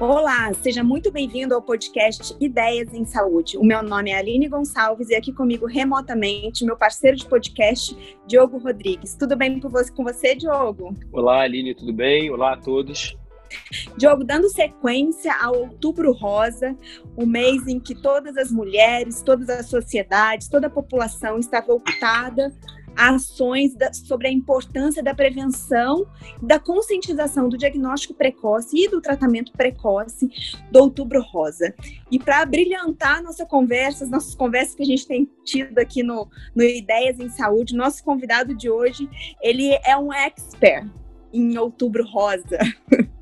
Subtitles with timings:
[0.00, 3.58] Olá, seja muito bem-vindo ao podcast Ideias em Saúde.
[3.58, 7.94] O meu nome é Aline Gonçalves e aqui comigo remotamente meu parceiro de podcast,
[8.26, 9.14] Diogo Rodrigues.
[9.14, 9.68] Tudo bem com
[10.02, 10.94] você, Diogo?
[11.12, 12.30] Olá, Aline, tudo bem?
[12.30, 13.14] Olá a todos.
[13.98, 16.74] Diogo, dando sequência ao Outubro Rosa,
[17.14, 22.50] o mês em que todas as mulheres, todas as sociedades, toda a população está voltada
[22.96, 26.06] ações da, sobre a importância da prevenção,
[26.42, 30.28] da conscientização do diagnóstico precoce e do tratamento precoce
[30.70, 31.74] do Outubro Rosa.
[32.10, 36.28] E para brilhantar nossa conversa, as nossas conversas que a gente tem tido aqui no,
[36.54, 39.08] no Ideias em Saúde, nosso convidado de hoje,
[39.40, 40.88] ele é um expert
[41.32, 42.58] em Outubro Rosa.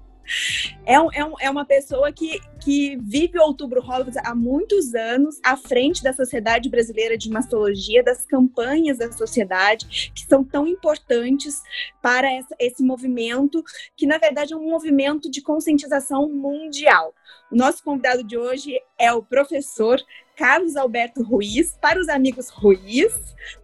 [0.84, 4.94] É, um, é, um, é uma pessoa que, que vive o Outubro Rosa há muitos
[4.94, 10.66] anos, à frente da Sociedade Brasileira de Mastologia, das campanhas da sociedade, que são tão
[10.66, 11.62] importantes
[12.02, 13.64] para esse movimento,
[13.96, 17.14] que na verdade é um movimento de conscientização mundial.
[17.50, 19.98] O nosso convidado de hoje é o professor
[20.38, 23.12] Carlos Alberto Ruiz, para os amigos Ruiz,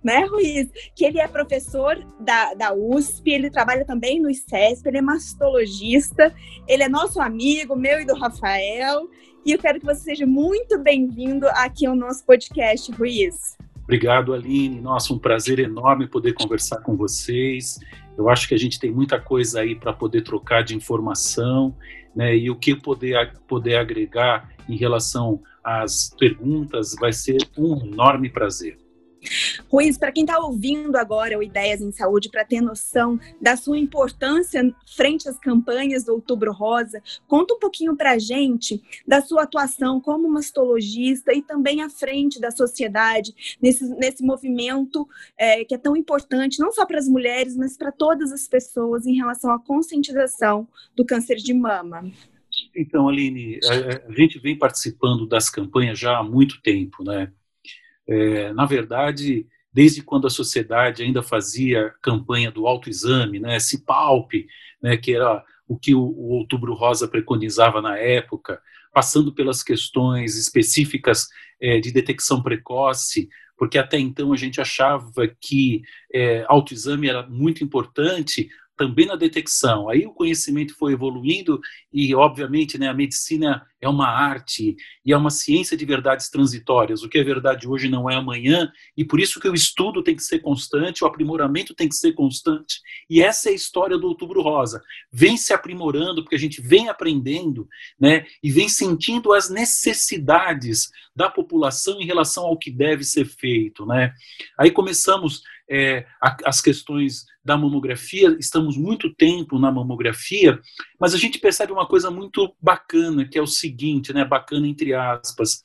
[0.03, 0.69] né, Ruiz?
[0.97, 6.35] Que ele é professor da, da USP, ele trabalha também no ICESP, ele é mastologista,
[6.67, 9.09] ele é nosso amigo, meu e do Rafael,
[9.47, 13.57] e eu quero que você seja muito bem-vindo aqui ao nosso podcast, Ruiz.
[13.85, 14.81] Obrigado, Aline.
[14.81, 17.79] Nossa, um prazer enorme poder conversar com vocês.
[18.19, 21.77] Eu acho que a gente tem muita coisa aí para poder trocar de informação,
[22.17, 22.37] né?
[22.37, 28.85] E o que poder, poder agregar em relação às perguntas vai ser um enorme prazer.
[29.71, 33.79] Ruiz, para quem está ouvindo agora o Ideias em Saúde, para ter noção da sua
[33.79, 39.43] importância frente às campanhas do Outubro Rosa, conta um pouquinho para a gente da sua
[39.45, 45.79] atuação como mastologista e também à frente da sociedade nesse, nesse movimento é, que é
[45.79, 49.59] tão importante, não só para as mulheres, mas para todas as pessoas em relação à
[49.59, 52.05] conscientização do câncer de mama.
[52.75, 57.33] Então, Aline, a, a, gente vem participando das campanhas já há muito tempo, né?
[58.07, 63.59] É, na verdade, desde quando a sociedade ainda fazia campanha do autoexame, né?
[63.59, 64.47] Se palpe,
[64.83, 64.97] né?
[64.97, 68.61] Que era o que o, o Outubro Rosa preconizava na época,
[68.93, 71.29] passando pelas questões específicas
[71.61, 75.83] é, de detecção precoce, porque até então a gente achava que
[76.13, 79.89] é, autoexame era muito importante, também na detecção.
[79.89, 81.61] Aí o conhecimento foi evoluindo
[81.93, 87.03] e, obviamente, né, a medicina é uma arte e é uma ciência de verdades transitórias.
[87.03, 90.17] O que é verdade hoje não é amanhã e por isso que o estudo tem
[90.17, 92.81] que ser constante, o aprimoramento tem que ser constante.
[93.09, 94.83] E essa é a história do Outubro Rosa.
[95.13, 97.69] Vem se aprimorando porque a gente vem aprendendo,
[97.99, 103.87] né, e vem sentindo as necessidades da população em relação ao que deve ser feito,
[103.87, 104.13] né?
[104.59, 106.07] Aí começamos é,
[106.45, 110.61] as questões da mamografia, estamos muito tempo na mamografia,
[111.01, 114.95] mas a gente percebe uma coisa muito bacana, que é o seguinte, né, bacana entre
[114.95, 115.63] aspas,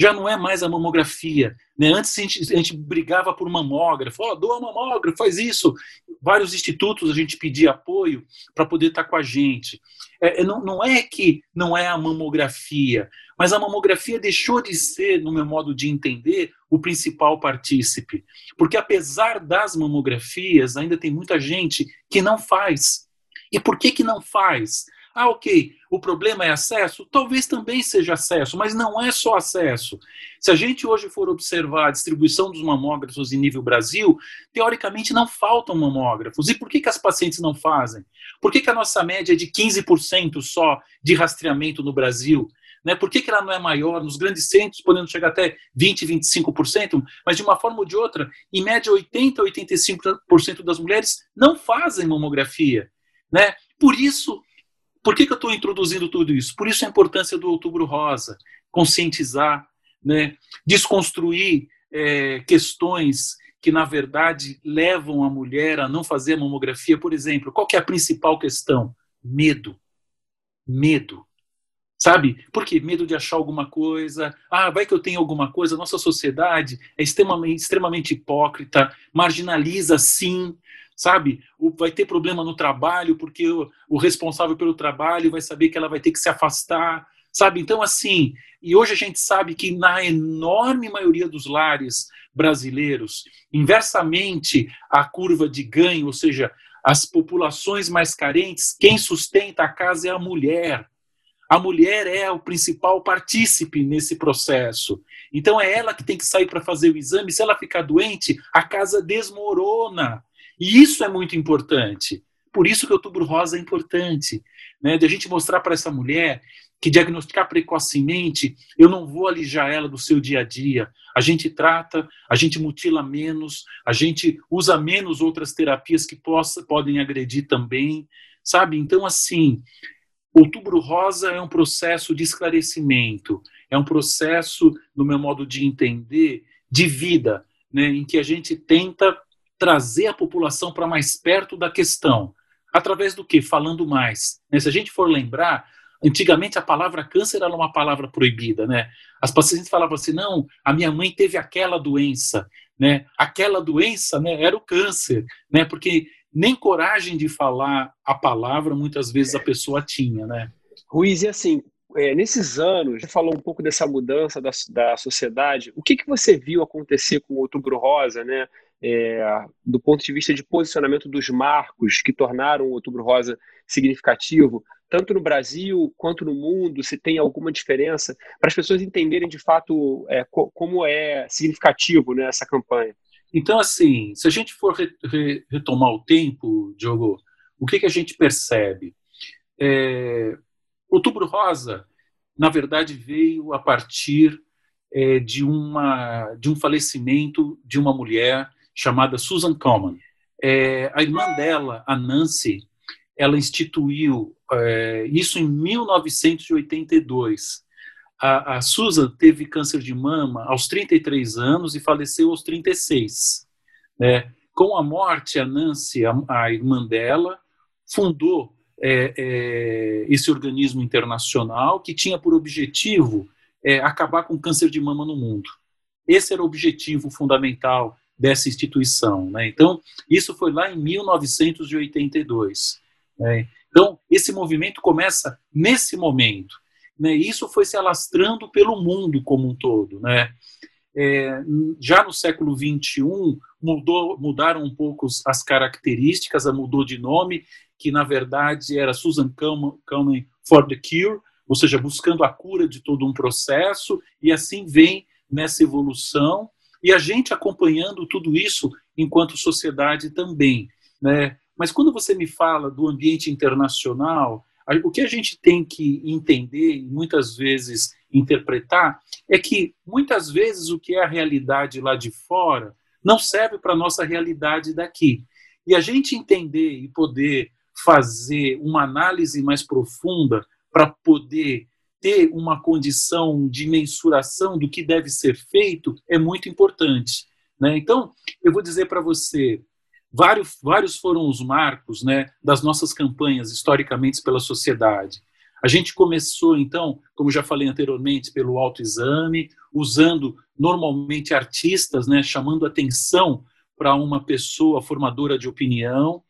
[0.00, 1.54] já não é mais a mamografia.
[1.78, 1.92] Né?
[1.92, 5.74] Antes a gente, a gente brigava por mamógrafo, oh, doa mamógrafo, faz isso.
[6.22, 8.24] Vários institutos a gente pedia apoio
[8.54, 9.78] para poder estar tá com a gente.
[10.22, 14.74] É, é, não, não é que não é a mamografia, mas a mamografia deixou de
[14.74, 18.24] ser, no meu modo de entender, o principal partícipe.
[18.56, 23.08] Porque apesar das mamografias, ainda tem muita gente que não faz.
[23.52, 24.84] E por que, que não faz?
[25.12, 27.04] Ah, ok, o problema é acesso?
[27.04, 29.98] Talvez também seja acesso, mas não é só acesso.
[30.38, 34.16] Se a gente hoje for observar a distribuição dos mamógrafos em nível Brasil,
[34.52, 36.48] teoricamente não faltam mamógrafos.
[36.48, 38.04] E por que, que as pacientes não fazem?
[38.40, 42.48] Por que, que a nossa média é de 15% só de rastreamento no Brasil?
[42.84, 42.94] Né?
[42.94, 44.02] Por que, que ela não é maior?
[44.02, 48.30] Nos grandes centros, podendo chegar até 20%, 25%, mas de uma forma ou de outra,
[48.52, 49.36] em média 80%,
[50.28, 52.90] 85% das mulheres não fazem mamografia.
[53.32, 53.54] Né?
[53.78, 54.42] Por isso,
[55.02, 56.54] por que, que eu estou introduzindo tudo isso?
[56.56, 58.36] Por isso a importância do Outubro Rosa,
[58.70, 59.66] conscientizar,
[60.02, 66.98] né, desconstruir é, questões que, na verdade, levam a mulher a não fazer a mamografia.
[66.98, 68.94] Por exemplo, qual é a principal questão?
[69.22, 69.78] Medo.
[70.66, 71.26] Medo.
[72.02, 72.44] Sabe?
[72.50, 72.80] Por quê?
[72.80, 74.34] Medo de achar alguma coisa.
[74.50, 75.76] Ah, vai que eu tenho alguma coisa.
[75.76, 80.56] Nossa sociedade é extremamente, extremamente hipócrita, marginaliza sim
[81.00, 81.42] sabe?
[81.78, 85.88] Vai ter problema no trabalho porque o, o responsável pelo trabalho vai saber que ela
[85.88, 87.58] vai ter que se afastar, sabe?
[87.58, 94.68] Então, assim, e hoje a gente sabe que na enorme maioria dos lares brasileiros, inversamente
[94.90, 96.52] à curva de ganho, ou seja,
[96.84, 100.86] as populações mais carentes, quem sustenta a casa é a mulher.
[101.50, 105.02] A mulher é o principal partícipe nesse processo.
[105.32, 107.32] Então é ela que tem que sair para fazer o exame.
[107.32, 110.22] Se ela ficar doente, a casa desmorona.
[110.60, 112.22] E isso é muito importante.
[112.52, 114.40] Por isso que o Outubro Rosa é importante,
[114.80, 114.96] né?
[114.96, 116.40] De a gente mostrar para essa mulher
[116.80, 120.88] que diagnosticar precocemente, eu não vou alijar ela do seu dia a dia.
[121.16, 126.64] A gente trata, a gente mutila menos, a gente usa menos outras terapias que possa,
[126.64, 128.08] podem agredir também,
[128.42, 128.78] sabe?
[128.78, 129.62] Então, assim,
[130.32, 136.44] Outubro Rosa é um processo de esclarecimento, é um processo, no meu modo de entender,
[136.70, 139.16] de vida, né, em que a gente tenta
[139.58, 142.34] trazer a população para mais perto da questão.
[142.72, 143.42] Através do quê?
[143.42, 144.40] Falando mais.
[144.50, 144.60] Né?
[144.60, 145.66] Se a gente for lembrar,
[146.02, 148.88] antigamente a palavra câncer era uma palavra proibida, né?
[149.20, 152.48] As pacientes falavam assim, não, a minha mãe teve aquela doença,
[152.78, 153.04] né?
[153.18, 155.64] Aquela doença, né, era o câncer, né?
[155.64, 160.52] Porque nem coragem de falar a palavra muitas vezes a pessoa tinha, né?
[160.88, 161.62] Ruiz, e assim,
[161.96, 165.72] é, nesses anos, você falou um pouco dessa mudança da, da sociedade.
[165.74, 168.48] O que, que você viu acontecer com o Outubro Rosa, né?
[168.82, 174.64] É, do ponto de vista de posicionamento dos marcos que tornaram o Outubro Rosa significativo,
[174.88, 179.38] tanto no Brasil quanto no mundo, se tem alguma diferença, para as pessoas entenderem de
[179.38, 182.94] fato é, co como é significativo né, essa campanha.
[183.32, 187.20] Então, assim, se a gente for re re retomar o tempo, Diogo,
[187.58, 188.94] o que, que a gente percebe?
[189.60, 190.36] É,
[190.88, 191.86] Outubro Rosa,
[192.36, 194.40] na verdade, veio a partir
[194.92, 199.98] é, de, uma, de um falecimento de uma mulher chamada Susan Coleman.
[200.42, 202.66] É, a irmã dela, a Nancy,
[203.16, 207.62] ela instituiu é, isso em 1982.
[208.20, 213.46] A, a, Susan teve câncer de mama aos 33 anos e faleceu aos 36.
[213.98, 214.30] Né?
[214.52, 217.38] Com a morte, a Nancy, a, a irmã dela,
[217.86, 223.26] fundou é, é, esse organismo internacional que tinha por objetivo
[223.64, 225.50] é, acabar com o câncer de mama no mundo.
[226.06, 229.30] Esse era o objetivo fundamental dessa instituição.
[229.30, 229.48] Né?
[229.48, 232.80] Então, isso foi lá em 1982.
[233.18, 233.48] Né?
[233.68, 236.56] Então, esse movimento começa nesse momento.
[237.00, 237.14] Né?
[237.14, 239.98] Isso foi se alastrando pelo mundo como um todo.
[240.00, 240.30] Né?
[240.94, 241.42] É,
[241.80, 243.02] já no século XXI,
[243.60, 247.44] mudou, mudaram um pouco as características, mudou de nome,
[247.78, 249.32] que na verdade era Susan
[249.86, 254.66] Komen for the Cure, ou seja, buscando a cura de todo um processo, e assim
[254.66, 256.50] vem nessa evolução,
[256.82, 260.68] e a gente acompanhando tudo isso enquanto sociedade também.
[261.00, 261.38] Né?
[261.56, 264.44] Mas quando você me fala do ambiente internacional,
[264.84, 270.70] o que a gente tem que entender e muitas vezes interpretar é que muitas vezes
[270.70, 275.24] o que é a realidade lá de fora não serve para a nossa realidade daqui.
[275.66, 277.50] E a gente entender e poder
[277.84, 281.66] fazer uma análise mais profunda para poder
[282.00, 287.26] ter uma condição de mensuração do que deve ser feito é muito importante.
[287.60, 287.76] Né?
[287.76, 288.10] Então,
[288.42, 289.62] eu vou dizer para você,
[290.12, 295.22] vários, vários foram os marcos né, das nossas campanhas historicamente pela sociedade.
[295.62, 302.64] A gente começou, então, como já falei anteriormente, pelo autoexame, usando normalmente artistas, né, chamando
[302.64, 303.44] atenção
[303.76, 306.22] para uma pessoa formadora de opinião.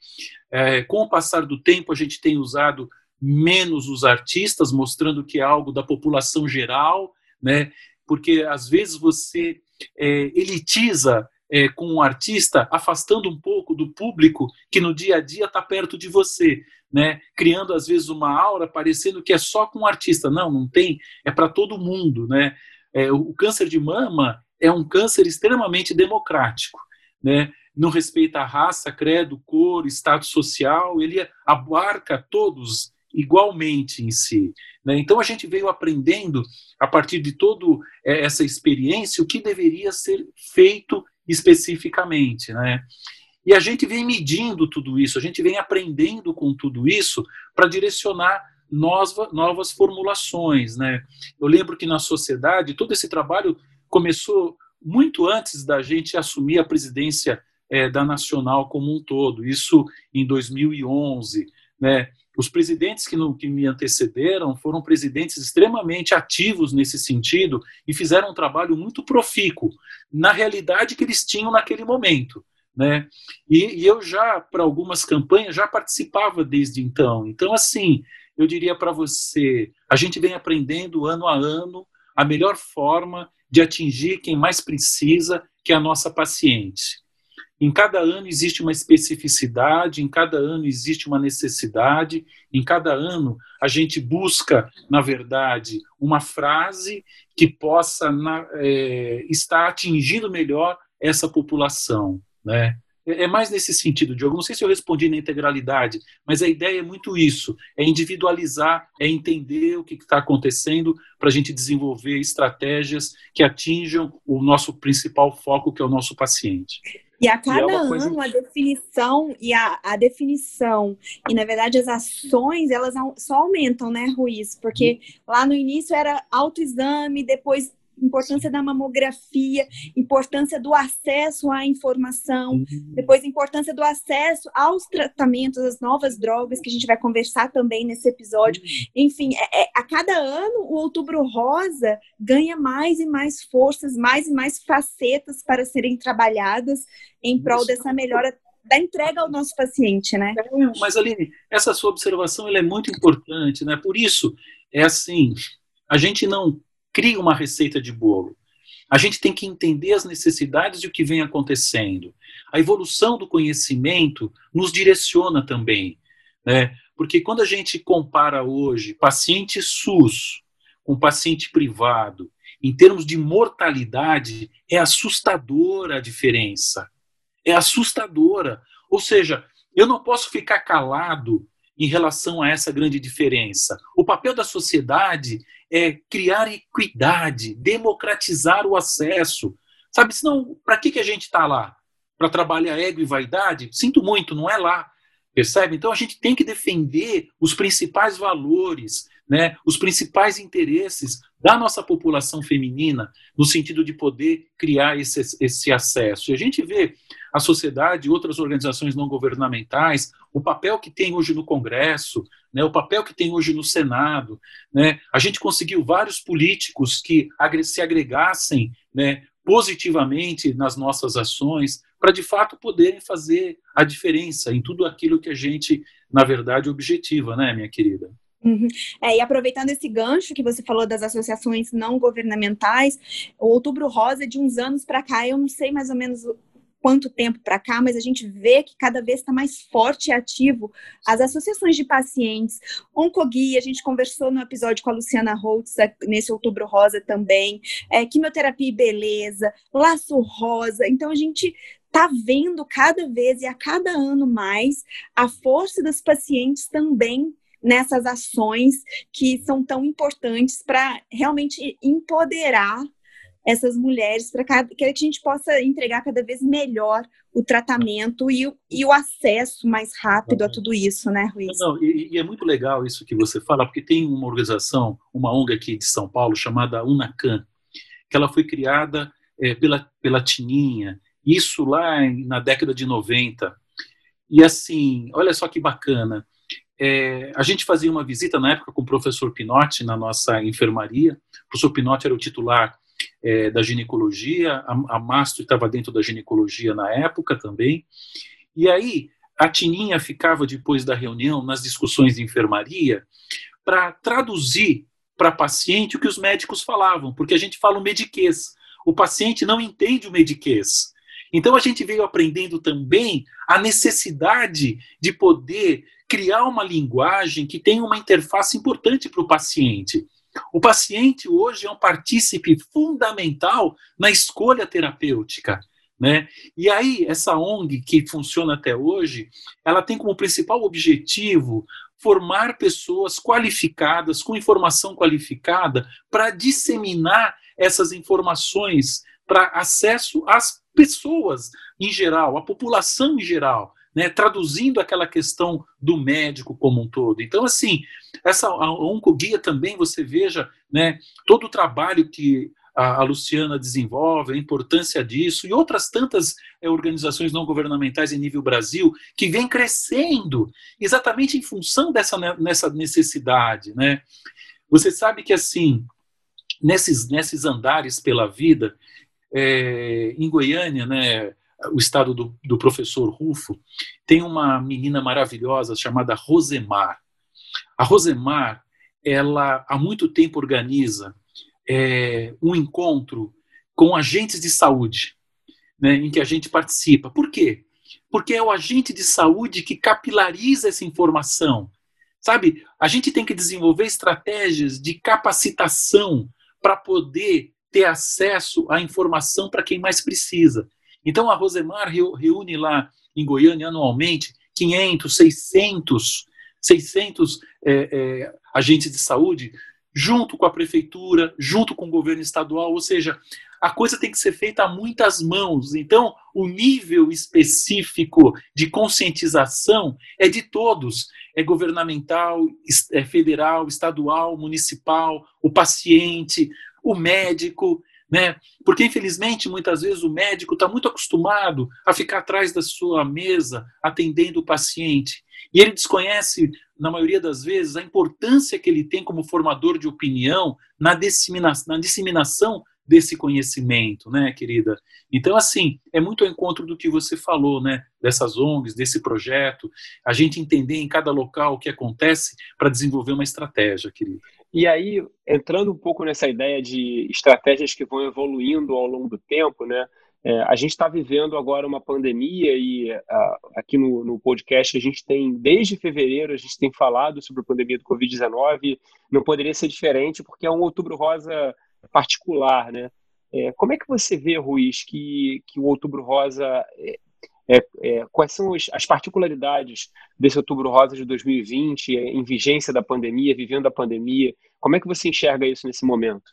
[0.50, 2.88] É, com o passar do tempo, a gente tem usado
[3.20, 7.12] menos os artistas, mostrando que é algo da população geral,
[7.42, 7.72] né?
[8.10, 9.60] porque às vezes você
[9.96, 15.20] é, elitiza é, com um artista, afastando um pouco do público que no dia a
[15.20, 17.20] dia está perto de você, né?
[17.36, 20.30] criando às vezes uma aura parecendo que é só com o artista.
[20.30, 22.26] Não, não tem, é para todo mundo.
[22.26, 22.54] Né?
[22.94, 26.78] É, o câncer de mama é um câncer extremamente democrático
[27.22, 27.52] né?
[27.76, 34.52] não respeita a raça, credo, cor, status social, ele abarca todos igualmente em si.
[34.84, 34.98] Né?
[34.98, 36.42] Então a gente veio aprendendo,
[36.78, 37.66] a partir de toda
[38.04, 42.52] é, essa experiência, o que deveria ser feito especificamente.
[42.52, 42.82] Né?
[43.46, 47.68] E a gente vem medindo tudo isso, a gente vem aprendendo com tudo isso para
[47.68, 50.76] direcionar novas, novas formulações.
[50.76, 51.02] Né?
[51.40, 53.56] Eu lembro que na sociedade, todo esse trabalho
[53.88, 59.84] começou muito antes da gente assumir a presidência é, da Nacional como um todo, isso
[60.12, 61.46] em 2011.
[61.80, 62.10] Né?
[62.36, 68.30] Os presidentes que, no, que me antecederam foram presidentes extremamente ativos nesse sentido e fizeram
[68.30, 69.70] um trabalho muito profícuo
[70.12, 72.44] na realidade que eles tinham naquele momento.
[72.74, 73.08] Né?
[73.48, 77.26] E, e eu já, para algumas campanhas, já participava desde então.
[77.26, 78.02] Então, assim,
[78.38, 83.60] eu diria para você, a gente vem aprendendo ano a ano a melhor forma de
[83.60, 87.00] atingir quem mais precisa, que é a nossa paciente.
[87.60, 93.36] Em cada ano existe uma especificidade, em cada ano existe uma necessidade, em cada ano
[93.60, 97.04] a gente busca, na verdade, uma frase
[97.36, 102.20] que possa na, é, estar atingindo melhor essa população.
[102.42, 102.76] Né?
[103.10, 104.36] é, é mais nesse sentido, Diogo.
[104.36, 108.88] Não sei se eu respondi na integralidade, mas a ideia é muito isso: é individualizar,
[109.00, 114.72] é entender o que está acontecendo para a gente desenvolver estratégias que atinjam o nosso
[114.74, 116.80] principal foco, que é o nosso paciente.
[117.20, 118.22] E a cada e é ano coisa...
[118.22, 120.96] a definição e a, a definição
[121.28, 124.58] e na verdade as ações elas só aumentam, né, Ruiz?
[124.60, 129.66] Porque lá no início era autoexame, depois importância da mamografia,
[129.96, 132.92] importância do acesso à informação, uhum.
[132.94, 137.84] depois importância do acesso aos tratamentos, às novas drogas, que a gente vai conversar também
[137.84, 138.62] nesse episódio.
[138.62, 138.68] Uhum.
[139.04, 144.26] Enfim, é, é, a cada ano o Outubro Rosa ganha mais e mais forças, mais
[144.26, 146.80] e mais facetas para serem trabalhadas
[147.22, 150.34] em prol dessa melhora da entrega ao nosso paciente, né?
[150.36, 153.76] É, mas Aline, essa sua observação ela é muito importante, né?
[153.76, 154.34] Por isso
[154.72, 155.34] é assim,
[155.88, 156.60] a gente não
[156.92, 158.36] cria uma receita de bolo.
[158.90, 162.14] A gente tem que entender as necessidades e o que vem acontecendo.
[162.52, 165.98] A evolução do conhecimento nos direciona também,
[166.44, 166.74] né?
[166.96, 170.42] Porque quando a gente compara hoje paciente SUS
[170.82, 172.30] com paciente privado,
[172.62, 176.90] em termos de mortalidade, é assustadora a diferença.
[177.44, 178.60] É assustadora.
[178.90, 179.44] Ou seja,
[179.74, 181.46] eu não posso ficar calado
[181.78, 183.78] em relação a essa grande diferença.
[183.96, 185.38] O papel da sociedade
[185.70, 189.54] é criar equidade, democratizar o acesso.
[189.92, 191.76] Sabe, senão, para que, que a gente está lá?
[192.18, 193.70] Para trabalhar ego e vaidade?
[193.72, 194.90] Sinto muito, não é lá.
[195.32, 195.76] Percebe?
[195.76, 201.82] Então a gente tem que defender os principais valores, né, os principais interesses da nossa
[201.84, 206.30] população feminina, no sentido de poder criar esse, esse acesso.
[206.30, 206.94] E a gente vê
[207.32, 212.72] a sociedade, outras organizações não governamentais, o papel que tem hoje no Congresso, né, o
[212.72, 214.40] papel que tem hoje no Senado.
[214.72, 217.28] Né, a gente conseguiu vários políticos que
[217.62, 224.62] se agregassem né, positivamente nas nossas ações, para de fato poderem fazer a diferença em
[224.62, 228.10] tudo aquilo que a gente, na verdade, objetiva, né, minha querida?
[228.42, 228.68] Uhum.
[229.02, 232.98] É, e aproveitando esse gancho que você falou das associações não governamentais,
[233.38, 236.24] o Outubro Rosa, de uns anos para cá, eu não sei mais ou menos
[236.80, 240.12] quanto tempo para cá, mas a gente vê que cada vez está mais forte e
[240.12, 240.72] ativo
[241.06, 242.58] as associações de pacientes,
[242.94, 247.60] Oncoguia, a gente conversou no episódio com a Luciana Holtz, nesse Outubro Rosa também,
[247.90, 251.54] é, Quimioterapia e Beleza, Laço Rosa, então a gente
[251.86, 254.84] está vendo cada vez e a cada ano mais
[255.14, 258.76] a força dos pacientes também nessas ações
[259.12, 262.82] que são tão importantes para realmente empoderar
[263.46, 268.84] essas mulheres para que a gente possa entregar cada vez melhor o tratamento e, e
[268.84, 271.58] o acesso mais rápido a tudo isso, né, Ruiz?
[271.58, 275.32] Não, e, e, é muito legal isso que você fala, porque tem uma organização, uma
[275.32, 277.46] ONG aqui de São Paulo, chamada Unacan,
[278.10, 283.54] que ela foi criada é, pela, pela Tininha, isso lá na década de 90.
[284.28, 286.26] E assim, olha só que bacana,
[286.78, 291.12] é, a gente fazia uma visita na época com o professor Pinotti na nossa enfermaria,
[291.12, 292.79] o professor Pinotti era o titular
[293.22, 297.86] é, da ginecologia, a, a Mastro estava dentro da ginecologia na época também.
[298.56, 303.04] E aí a Tininha ficava depois da reunião nas discussões de enfermaria
[303.64, 304.86] para traduzir
[305.16, 308.54] para paciente o que os médicos falavam, porque a gente fala o mediquês.
[308.86, 310.92] O paciente não entende o mediquês.
[311.32, 317.84] Então a gente veio aprendendo também a necessidade de poder criar uma linguagem que tenha
[317.84, 320.06] uma interface importante para o paciente.
[320.52, 325.60] O paciente hoje é um partícipe fundamental na escolha terapêutica.
[325.98, 326.28] Né?
[326.56, 329.28] E aí, essa ONG que funciona até hoje,
[329.64, 331.66] ela tem como principal objetivo
[331.98, 341.92] formar pessoas qualificadas, com informação qualificada, para disseminar essas informações para acesso às pessoas em
[341.92, 347.20] geral, à população em geral né, traduzindo aquela questão do médico como um todo.
[347.20, 347.80] Então, assim,
[348.24, 354.32] essa a oncoguia também você veja, né, todo o trabalho que a, a, Luciana desenvolve,
[354.32, 359.48] a importância disso e outras tantas é, organizações não governamentais em nível Brasil que vem
[359.48, 360.50] crescendo
[360.80, 364.02] exatamente em função dessa nessa necessidade, né?
[364.70, 365.84] Você sabe que assim
[366.62, 368.76] nesses nesses andares pela vida
[369.32, 371.34] é, em Goiânia, né?
[371.72, 373.58] o estado do, do professor Rufo,
[374.06, 376.98] tem uma menina maravilhosa chamada Rosemar.
[377.80, 378.62] A Rosemar,
[379.02, 381.14] ela há muito tempo organiza
[381.66, 383.34] é, um encontro
[383.74, 385.16] com agentes de saúde,
[385.80, 387.08] né, em que a gente participa.
[387.08, 387.64] Por quê?
[388.10, 391.70] Porque é o agente de saúde que capilariza essa informação.
[392.20, 396.28] Sabe, a gente tem que desenvolver estratégias de capacitação
[396.60, 400.68] para poder ter acesso à informação para quem mais precisa.
[401.02, 406.26] Então a Rosemar reúne lá em Goiânia anualmente 500, 600,
[406.60, 409.52] 600 é, é, agentes de saúde,
[409.94, 413.18] junto com a prefeitura, junto com o governo estadual, ou seja,
[413.60, 415.74] a coisa tem que ser feita a muitas mãos.
[415.74, 422.46] Então, o nível específico de conscientização é de todos: é governamental,
[422.92, 426.48] é federal, estadual, municipal, o paciente,
[426.82, 427.82] o médico.
[428.10, 428.36] Né?
[428.64, 433.64] Porque, infelizmente, muitas vezes o médico está muito acostumado a ficar atrás da sua mesa
[433.82, 435.22] atendendo o paciente.
[435.54, 439.88] E ele desconhece, na maioria das vezes, a importância que ele tem como formador de
[439.88, 444.76] opinião na, dissemina na disseminação desse conhecimento, né, querida?
[445.12, 449.70] Então, assim, é muito ao encontro do que você falou, né, dessas ONGs, desse projeto,
[450.04, 454.20] a gente entender em cada local o que acontece para desenvolver uma estratégia, querida.
[454.52, 459.18] E aí, entrando um pouco nessa ideia de estratégias que vão evoluindo ao longo do
[459.18, 459.86] tempo, né?
[460.22, 462.90] É, a gente está vivendo agora uma pandemia e
[463.56, 467.44] aqui no, no, podcast a gente tem, desde fevereiro, a gente tem falado sobre a
[467.44, 468.78] pandemia do Covid-19.
[469.10, 471.54] Não poderia ser diferente porque é um outubro rosa
[471.90, 472.90] particular, né?
[473.32, 476.64] É, como é que você vê, Ruiz, que, que o outubro rosa
[477.50, 482.82] é, é, quais são as particularidades desse Outubro Rosa de 2020, é, em vigência da
[482.82, 484.32] pandemia, vivendo a pandemia?
[484.60, 486.30] Como é que você enxerga isso nesse momento?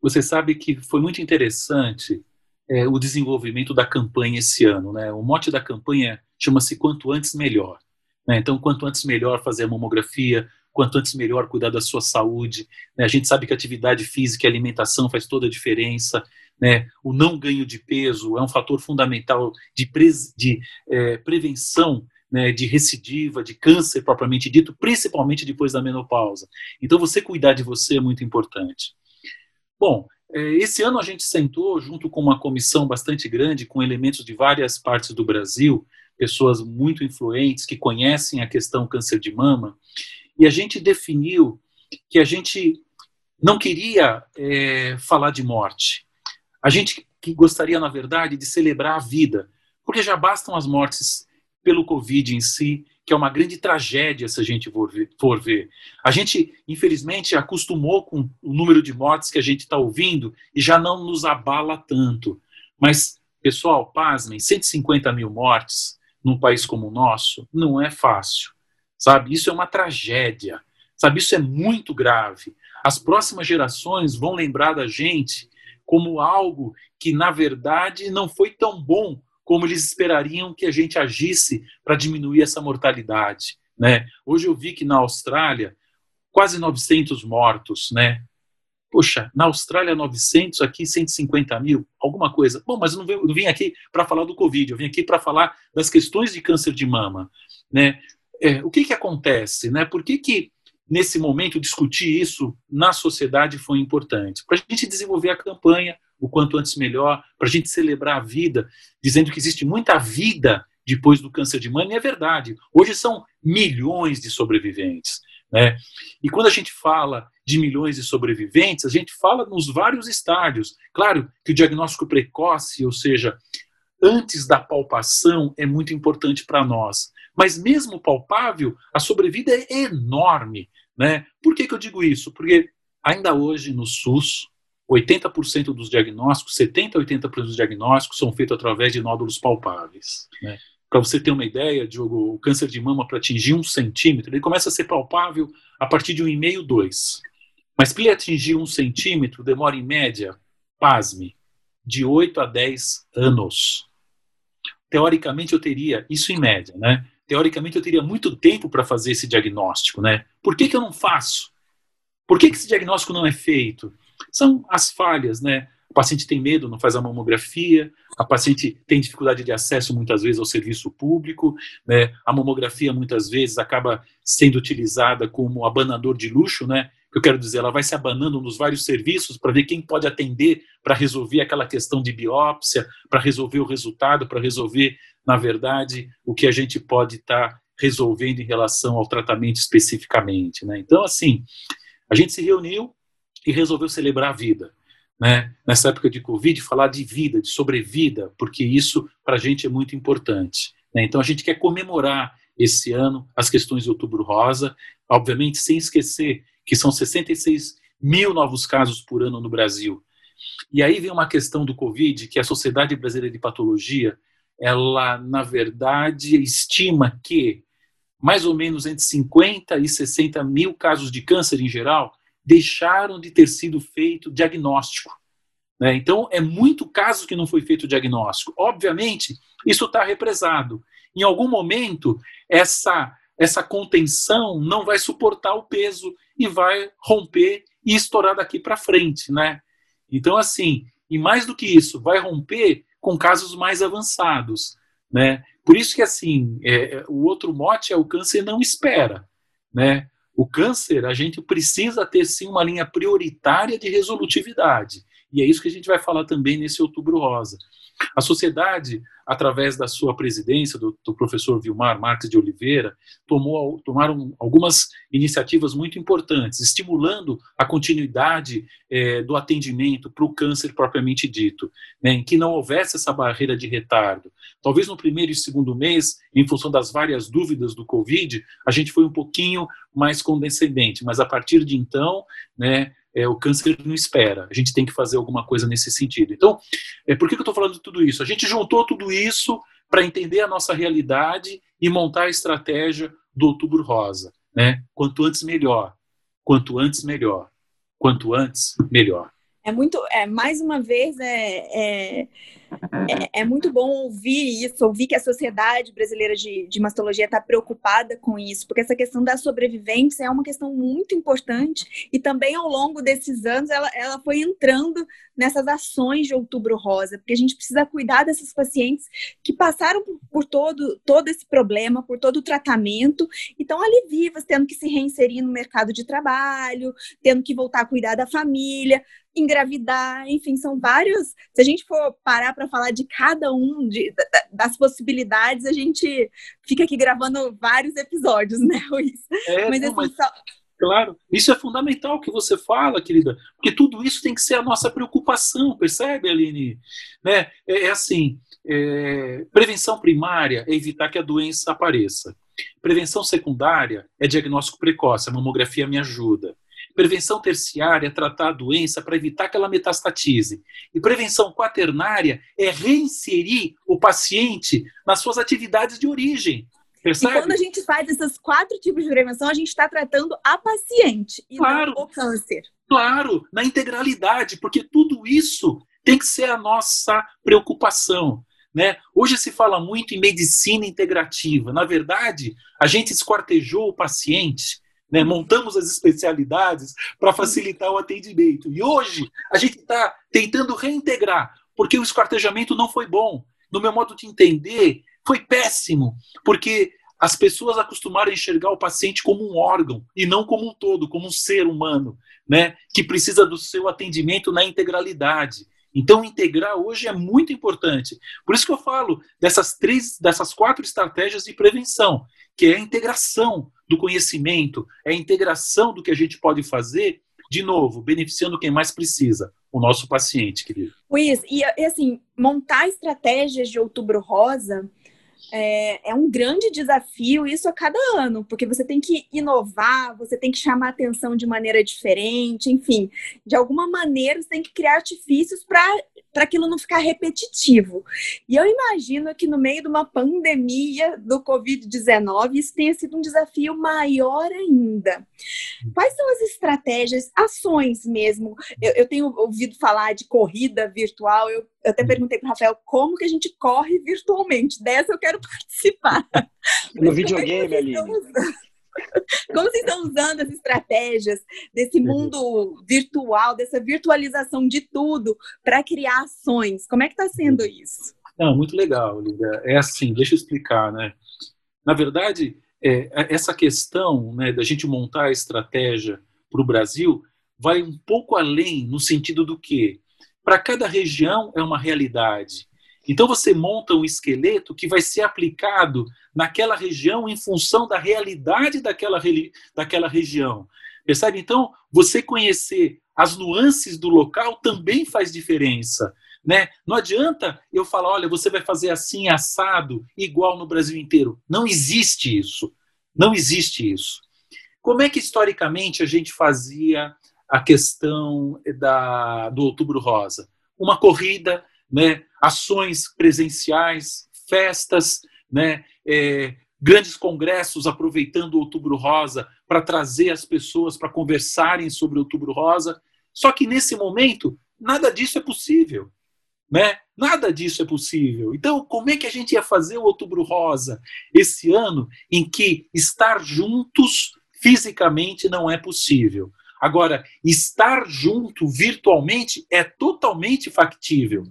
[0.00, 2.24] Você sabe que foi muito interessante
[2.70, 4.94] é, o desenvolvimento da campanha esse ano.
[4.94, 5.12] Né?
[5.12, 7.78] O mote da campanha chama-se Quanto Antes Melhor.
[8.26, 8.38] Né?
[8.38, 12.66] Então, quanto antes melhor fazer a mamografia, quanto antes melhor cuidar da sua saúde.
[12.96, 13.04] Né?
[13.04, 16.22] A gente sabe que atividade física e alimentação faz toda a diferença.
[16.60, 16.86] Né?
[17.02, 22.52] O não ganho de peso é um fator fundamental de, pre de é, prevenção né,
[22.52, 26.48] de recidiva, de câncer propriamente dito, principalmente depois da menopausa.
[26.80, 28.94] Então, você cuidar de você é muito importante.
[29.78, 34.24] Bom, é, esse ano a gente sentou junto com uma comissão bastante grande, com elementos
[34.24, 35.84] de várias partes do Brasil,
[36.16, 39.76] pessoas muito influentes que conhecem a questão câncer de mama,
[40.38, 41.60] e a gente definiu
[42.08, 42.80] que a gente
[43.42, 46.06] não queria é, falar de morte,
[46.62, 49.48] a gente que gostaria, na verdade, de celebrar a vida,
[49.84, 51.26] porque já bastam as mortes
[51.62, 54.70] pelo Covid em si, que é uma grande tragédia se a gente
[55.18, 55.68] for ver.
[56.04, 60.60] A gente, infelizmente, acostumou com o número de mortes que a gente está ouvindo e
[60.60, 62.40] já não nos abala tanto.
[62.78, 68.52] Mas, pessoal, pasmem, 150 mil mortes num país como o nosso não é fácil.
[68.96, 69.32] Sabe?
[69.32, 70.60] Isso é uma tragédia.
[70.96, 71.18] Sabe?
[71.18, 72.54] Isso é muito grave.
[72.84, 75.49] As próximas gerações vão lembrar da gente
[75.90, 80.96] como algo que, na verdade, não foi tão bom como eles esperariam que a gente
[80.96, 83.56] agisse para diminuir essa mortalidade.
[83.76, 84.06] Né?
[84.24, 85.76] Hoje eu vi que na Austrália,
[86.30, 88.22] quase 900 mortos, né?
[88.88, 92.62] Poxa, na Austrália 900, aqui 150 mil, alguma coisa.
[92.64, 95.56] Bom, mas eu não, vim, aqui para falar do Covid, eu vim aqui para falar
[95.74, 97.28] das questões de câncer de mama.
[97.68, 98.00] Né?
[98.40, 99.72] É, o que, que acontece?
[99.72, 99.84] Né?
[99.84, 100.52] Por que, que
[100.90, 104.44] nesse momento, discutir isso na sociedade foi importante.
[104.44, 108.24] Para a gente desenvolver a campanha, o quanto antes melhor, para a gente celebrar a
[108.24, 108.68] vida,
[109.02, 112.56] dizendo que existe muita vida depois do câncer de mama, e é verdade.
[112.74, 115.20] Hoje são milhões de sobreviventes.
[115.52, 115.76] Né?
[116.22, 120.74] E quando a gente fala de milhões de sobreviventes, a gente fala nos vários estádios.
[120.92, 123.36] Claro que o diagnóstico precoce, ou seja,
[124.02, 127.12] antes da palpação, é muito importante para nós.
[127.36, 130.68] Mas mesmo palpável, a sobrevida é enorme.
[131.00, 131.24] Né?
[131.42, 132.30] Por que, que eu digo isso?
[132.30, 132.68] Porque
[133.02, 134.46] ainda hoje no SUS,
[134.90, 140.28] 80% dos diagnósticos, 70% a 80% dos diagnósticos são feitos através de nódulos palpáveis.
[140.42, 140.58] Né?
[140.90, 144.42] Para você ter uma ideia, Diogo, o câncer de mama para atingir um centímetro, ele
[144.42, 145.48] começa a ser palpável
[145.80, 147.22] a partir de um e meio, dois.
[147.78, 150.36] Mas para ele atingir um centímetro, demora em média,
[150.78, 151.34] pasme,
[151.82, 153.88] de 8 a 10 anos.
[154.90, 157.06] Teoricamente eu teria, isso em média, né?
[157.30, 160.24] Teoricamente eu teria muito tempo para fazer esse diagnóstico, né?
[160.42, 161.52] Por que, que eu não faço?
[162.26, 163.94] Por que, que esse diagnóstico não é feito?
[164.32, 165.68] São as falhas, né?
[165.88, 170.22] O paciente tem medo, não faz a mamografia, a paciente tem dificuldade de acesso muitas
[170.22, 171.54] vezes ao serviço público,
[171.86, 172.12] né?
[172.26, 176.90] a mamografia muitas vezes acaba sendo utilizada como abanador de luxo, né?
[177.10, 180.06] Que eu quero dizer, ela vai se abanando nos vários serviços para ver quem pode
[180.06, 184.96] atender para resolver aquela questão de biópsia, para resolver o resultado, para resolver,
[185.26, 190.64] na verdade, o que a gente pode estar tá resolvendo em relação ao tratamento especificamente.
[190.64, 190.78] Né?
[190.78, 191.44] Então, assim,
[192.08, 192.94] a gente se reuniu
[193.46, 194.72] e resolveu celebrar a vida.
[195.18, 195.54] Né?
[195.66, 199.68] Nessa época de Covid, falar de vida, de sobrevida, porque isso para a gente é
[199.68, 200.72] muito importante.
[200.94, 201.04] Né?
[201.04, 204.76] Então, a gente quer comemorar esse ano as questões de Outubro Rosa,
[205.08, 210.04] obviamente sem esquecer que são 66 mil novos casos por ano no Brasil.
[210.72, 214.16] E aí vem uma questão do Covid, que a Sociedade Brasileira de Patologia,
[214.56, 217.64] ela, na verdade, estima que
[218.22, 223.32] mais ou menos entre 50 e 60 mil casos de câncer em geral deixaram de
[223.32, 225.10] ter sido feito diagnóstico.
[225.80, 225.96] Né?
[225.96, 228.54] Então, é muito caso que não foi feito diagnóstico.
[228.56, 229.34] Obviamente,
[229.66, 230.80] isso está represado.
[231.16, 232.16] Em algum momento,
[232.48, 238.74] essa, essa contenção não vai suportar o peso e vai romper e estourar daqui para
[238.74, 239.30] frente.
[239.30, 239.60] Né?
[240.10, 244.74] Então, assim, e mais do que isso, vai romper com casos mais avançados.
[245.12, 245.44] Né?
[245.66, 249.28] Por isso que assim, é, é, o outro mote é o câncer não espera.
[249.72, 250.08] Né?
[250.34, 255.04] O câncer, a gente precisa ter sim uma linha prioritária de resolutividade.
[255.30, 257.58] E é isso que a gente vai falar também nesse Outubro Rosa.
[258.16, 264.34] A sociedade, através da sua presidência, do, do professor Vilmar Marques de Oliveira, tomou, tomaram
[264.38, 271.70] algumas iniciativas muito importantes, estimulando a continuidade é, do atendimento para o câncer propriamente dito,
[272.02, 274.32] né, em que não houvesse essa barreira de retardo.
[274.62, 278.92] Talvez no primeiro e segundo mês, em função das várias dúvidas do Covid, a gente
[278.92, 282.24] foi um pouquinho mais condescendente, mas a partir de então,
[282.56, 284.46] né, é, o câncer não espera.
[284.50, 286.32] A gente tem que fazer alguma coisa nesse sentido.
[286.32, 286.58] Então,
[287.06, 288.22] é, por que, eu estou falando de tudo isso?
[288.22, 293.46] A gente juntou tudo isso para entender a nossa realidade e montar a estratégia do
[293.46, 294.32] Outubro Rosa.
[294.54, 294.82] Né?
[294.94, 295.94] Quanto antes, melhor.
[296.44, 297.48] Quanto antes, melhor.
[297.98, 299.30] Quanto antes, melhor.
[299.64, 302.28] É muito, é, mais uma vez, é, é
[303.08, 307.40] é, é, muito bom ouvir isso, ouvir que a sociedade brasileira de, de mastologia está
[307.40, 312.54] preocupada com isso, porque essa questão da sobrevivência é uma questão muito importante e também
[312.54, 315.06] ao longo desses anos ela, ela foi entrando
[315.36, 319.06] nessas ações de Outubro Rosa, porque a gente precisa cuidar dessas pacientes
[319.42, 323.26] que passaram por, por todo, todo esse problema, por todo o tratamento,
[323.58, 327.80] e estão ali vivas, tendo que se reinserir no mercado de trabalho, tendo que voltar
[327.80, 329.02] a cuidar da família,
[329.34, 331.28] engravidar, enfim, são vários.
[331.54, 334.12] Se a gente for parar para falar de cada um de,
[334.52, 336.30] das possibilidades, a gente
[336.66, 339.24] fica aqui gravando vários episódios, né, Luiz?
[339.48, 340.14] É, mas, assim, mas...
[340.14, 340.30] Só...
[340.78, 344.62] Claro, isso é fundamental que você fala, querida, porque tudo isso tem que ser a
[344.62, 346.78] nossa preocupação, percebe, Aline?
[347.22, 347.50] Né?
[347.66, 352.34] É, é assim, é, prevenção primária é evitar que a doença apareça.
[352.82, 356.54] Prevenção secundária é diagnóstico precoce, a mamografia me ajuda.
[356.94, 360.62] Prevenção terciária é tratar a doença para evitar que ela metastatize.
[360.94, 366.66] E prevenção quaternária é reinserir o paciente nas suas atividades de origem.
[367.02, 367.32] Percebe?
[367.32, 370.58] E quando a gente faz esses quatro tipos de prevenção, a gente está tratando a
[370.58, 372.62] paciente e claro, não o câncer.
[372.88, 378.44] Claro, na integralidade, porque tudo isso tem que ser a nossa preocupação.
[378.74, 378.96] Né?
[379.14, 381.72] Hoje se fala muito em medicina integrativa.
[381.72, 385.24] Na verdade, a gente esquartejou o paciente né?
[385.24, 388.72] Montamos as especialidades para facilitar o atendimento.
[388.72, 393.44] E hoje a gente está tentando reintegrar, porque o esquartejamento não foi bom.
[393.72, 399.22] No meu modo de entender, foi péssimo, porque as pessoas acostumaram a enxergar o paciente
[399.22, 402.16] como um órgão e não como um todo, como um ser humano,
[402.48, 402.76] né?
[402.94, 405.66] que precisa do seu atendimento na integralidade.
[405.94, 408.18] Então, integrar hoje é muito importante.
[408.44, 412.24] Por isso que eu falo dessas três, dessas quatro estratégias de prevenção,
[412.56, 417.20] que é a integração do conhecimento, é a integração do que a gente pode fazer,
[417.50, 420.92] de novo, beneficiando quem mais precisa, o nosso paciente, querido.
[421.10, 424.88] Luiz, e assim, montar estratégias de outubro rosa
[425.52, 430.36] é, é, um grande desafio isso a cada ano, porque você tem que inovar, você
[430.36, 433.10] tem que chamar atenção de maneira diferente, enfim,
[433.44, 435.82] de alguma maneira você tem que criar artifícios para
[436.32, 438.04] para aquilo não ficar repetitivo.
[438.48, 443.20] E eu imagino que no meio de uma pandemia do Covid-19, isso tenha sido um
[443.20, 445.26] desafio maior ainda.
[445.94, 448.54] Quais são as estratégias, ações mesmo?
[448.80, 452.76] Eu, eu tenho ouvido falar de corrida virtual, eu, eu até perguntei para o Rafael
[452.84, 454.82] como que a gente corre virtualmente.
[454.82, 456.28] Dessa eu quero participar.
[456.94, 457.94] No videogame, ali.
[459.52, 461.40] Como vocês estão usando as estratégias
[461.72, 462.06] desse uhum.
[462.06, 466.86] mundo virtual, dessa virtualização de tudo, para criar ações?
[466.86, 468.14] Como é que está sendo isso?
[468.38, 469.60] Não, muito legal, Lívia.
[469.64, 471.12] É assim, deixa eu explicar, né?
[471.84, 477.22] Na verdade, é, é essa questão né, da gente montar a estratégia para o Brasil
[477.58, 480.00] vai um pouco além no sentido do que
[480.42, 482.69] para cada região é uma realidade
[483.08, 488.80] então você monta um esqueleto que vai ser aplicado naquela região em função da realidade
[488.80, 489.20] daquela,
[489.74, 490.68] daquela região.
[491.04, 491.38] Percebe?
[491.38, 496.12] Então, você conhecer as nuances do local também faz diferença.
[496.44, 496.68] Né?
[496.86, 501.40] Não adianta eu falar, olha, você vai fazer assim, assado, igual no Brasil inteiro.
[501.48, 502.72] Não existe isso.
[503.14, 504.20] Não existe isso.
[504.80, 507.14] Como é que historicamente a gente fazia
[507.48, 510.48] a questão da, do Outubro Rosa?
[510.78, 519.82] Uma corrida, né, ações presenciais, festas, né, é, grandes congressos aproveitando o Outubro Rosa para
[519.82, 523.00] trazer as pessoas para conversarem sobre o Outubro Rosa.
[523.32, 526.10] Só que nesse momento, nada disso é possível.
[526.70, 526.98] Né?
[527.16, 528.54] Nada disso é possível.
[528.54, 531.00] Então, como é que a gente ia fazer o Outubro Rosa
[531.34, 534.30] esse ano em que estar juntos
[534.62, 536.52] fisicamente não é possível?
[536.80, 541.44] Agora, estar junto virtualmente é totalmente factível.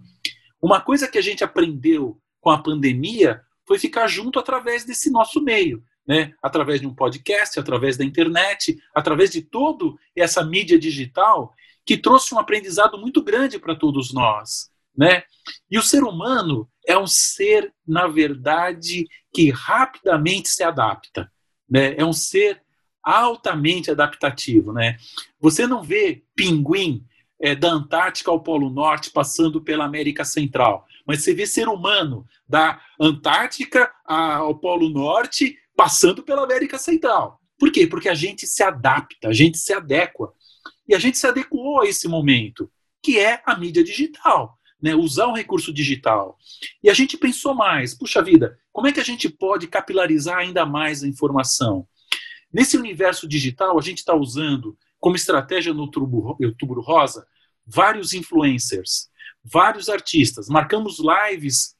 [0.61, 5.41] Uma coisa que a gente aprendeu com a pandemia foi ficar junto através desse nosso
[5.41, 6.33] meio, né?
[6.41, 11.53] através de um podcast, através da internet, através de toda essa mídia digital
[11.85, 14.71] que trouxe um aprendizado muito grande para todos nós.
[14.97, 15.23] Né?
[15.69, 21.31] E o ser humano é um ser, na verdade, que rapidamente se adapta.
[21.69, 21.93] Né?
[21.95, 22.61] É um ser
[23.17, 24.73] altamente adaptativo.
[24.73, 24.97] Né?
[25.39, 27.03] Você não vê pinguim
[27.39, 32.25] é, da Antártica ao Polo Norte passando pela América Central, mas você vê ser humano
[32.47, 37.39] da Antártica ao Polo Norte passando pela América Central.
[37.57, 37.87] Por quê?
[37.87, 40.33] Porque a gente se adapta, a gente se adequa.
[40.87, 42.69] E a gente se adequou a esse momento,
[43.01, 46.37] que é a mídia digital né, usar um recurso digital.
[46.81, 50.65] E a gente pensou mais, puxa vida, como é que a gente pode capilarizar ainda
[50.65, 51.87] mais a informação?
[52.51, 57.25] Nesse universo digital, a gente está usando como estratégia no Outubro Rosa
[57.65, 59.09] vários influencers,
[59.43, 60.49] vários artistas.
[60.49, 61.75] Marcamos lives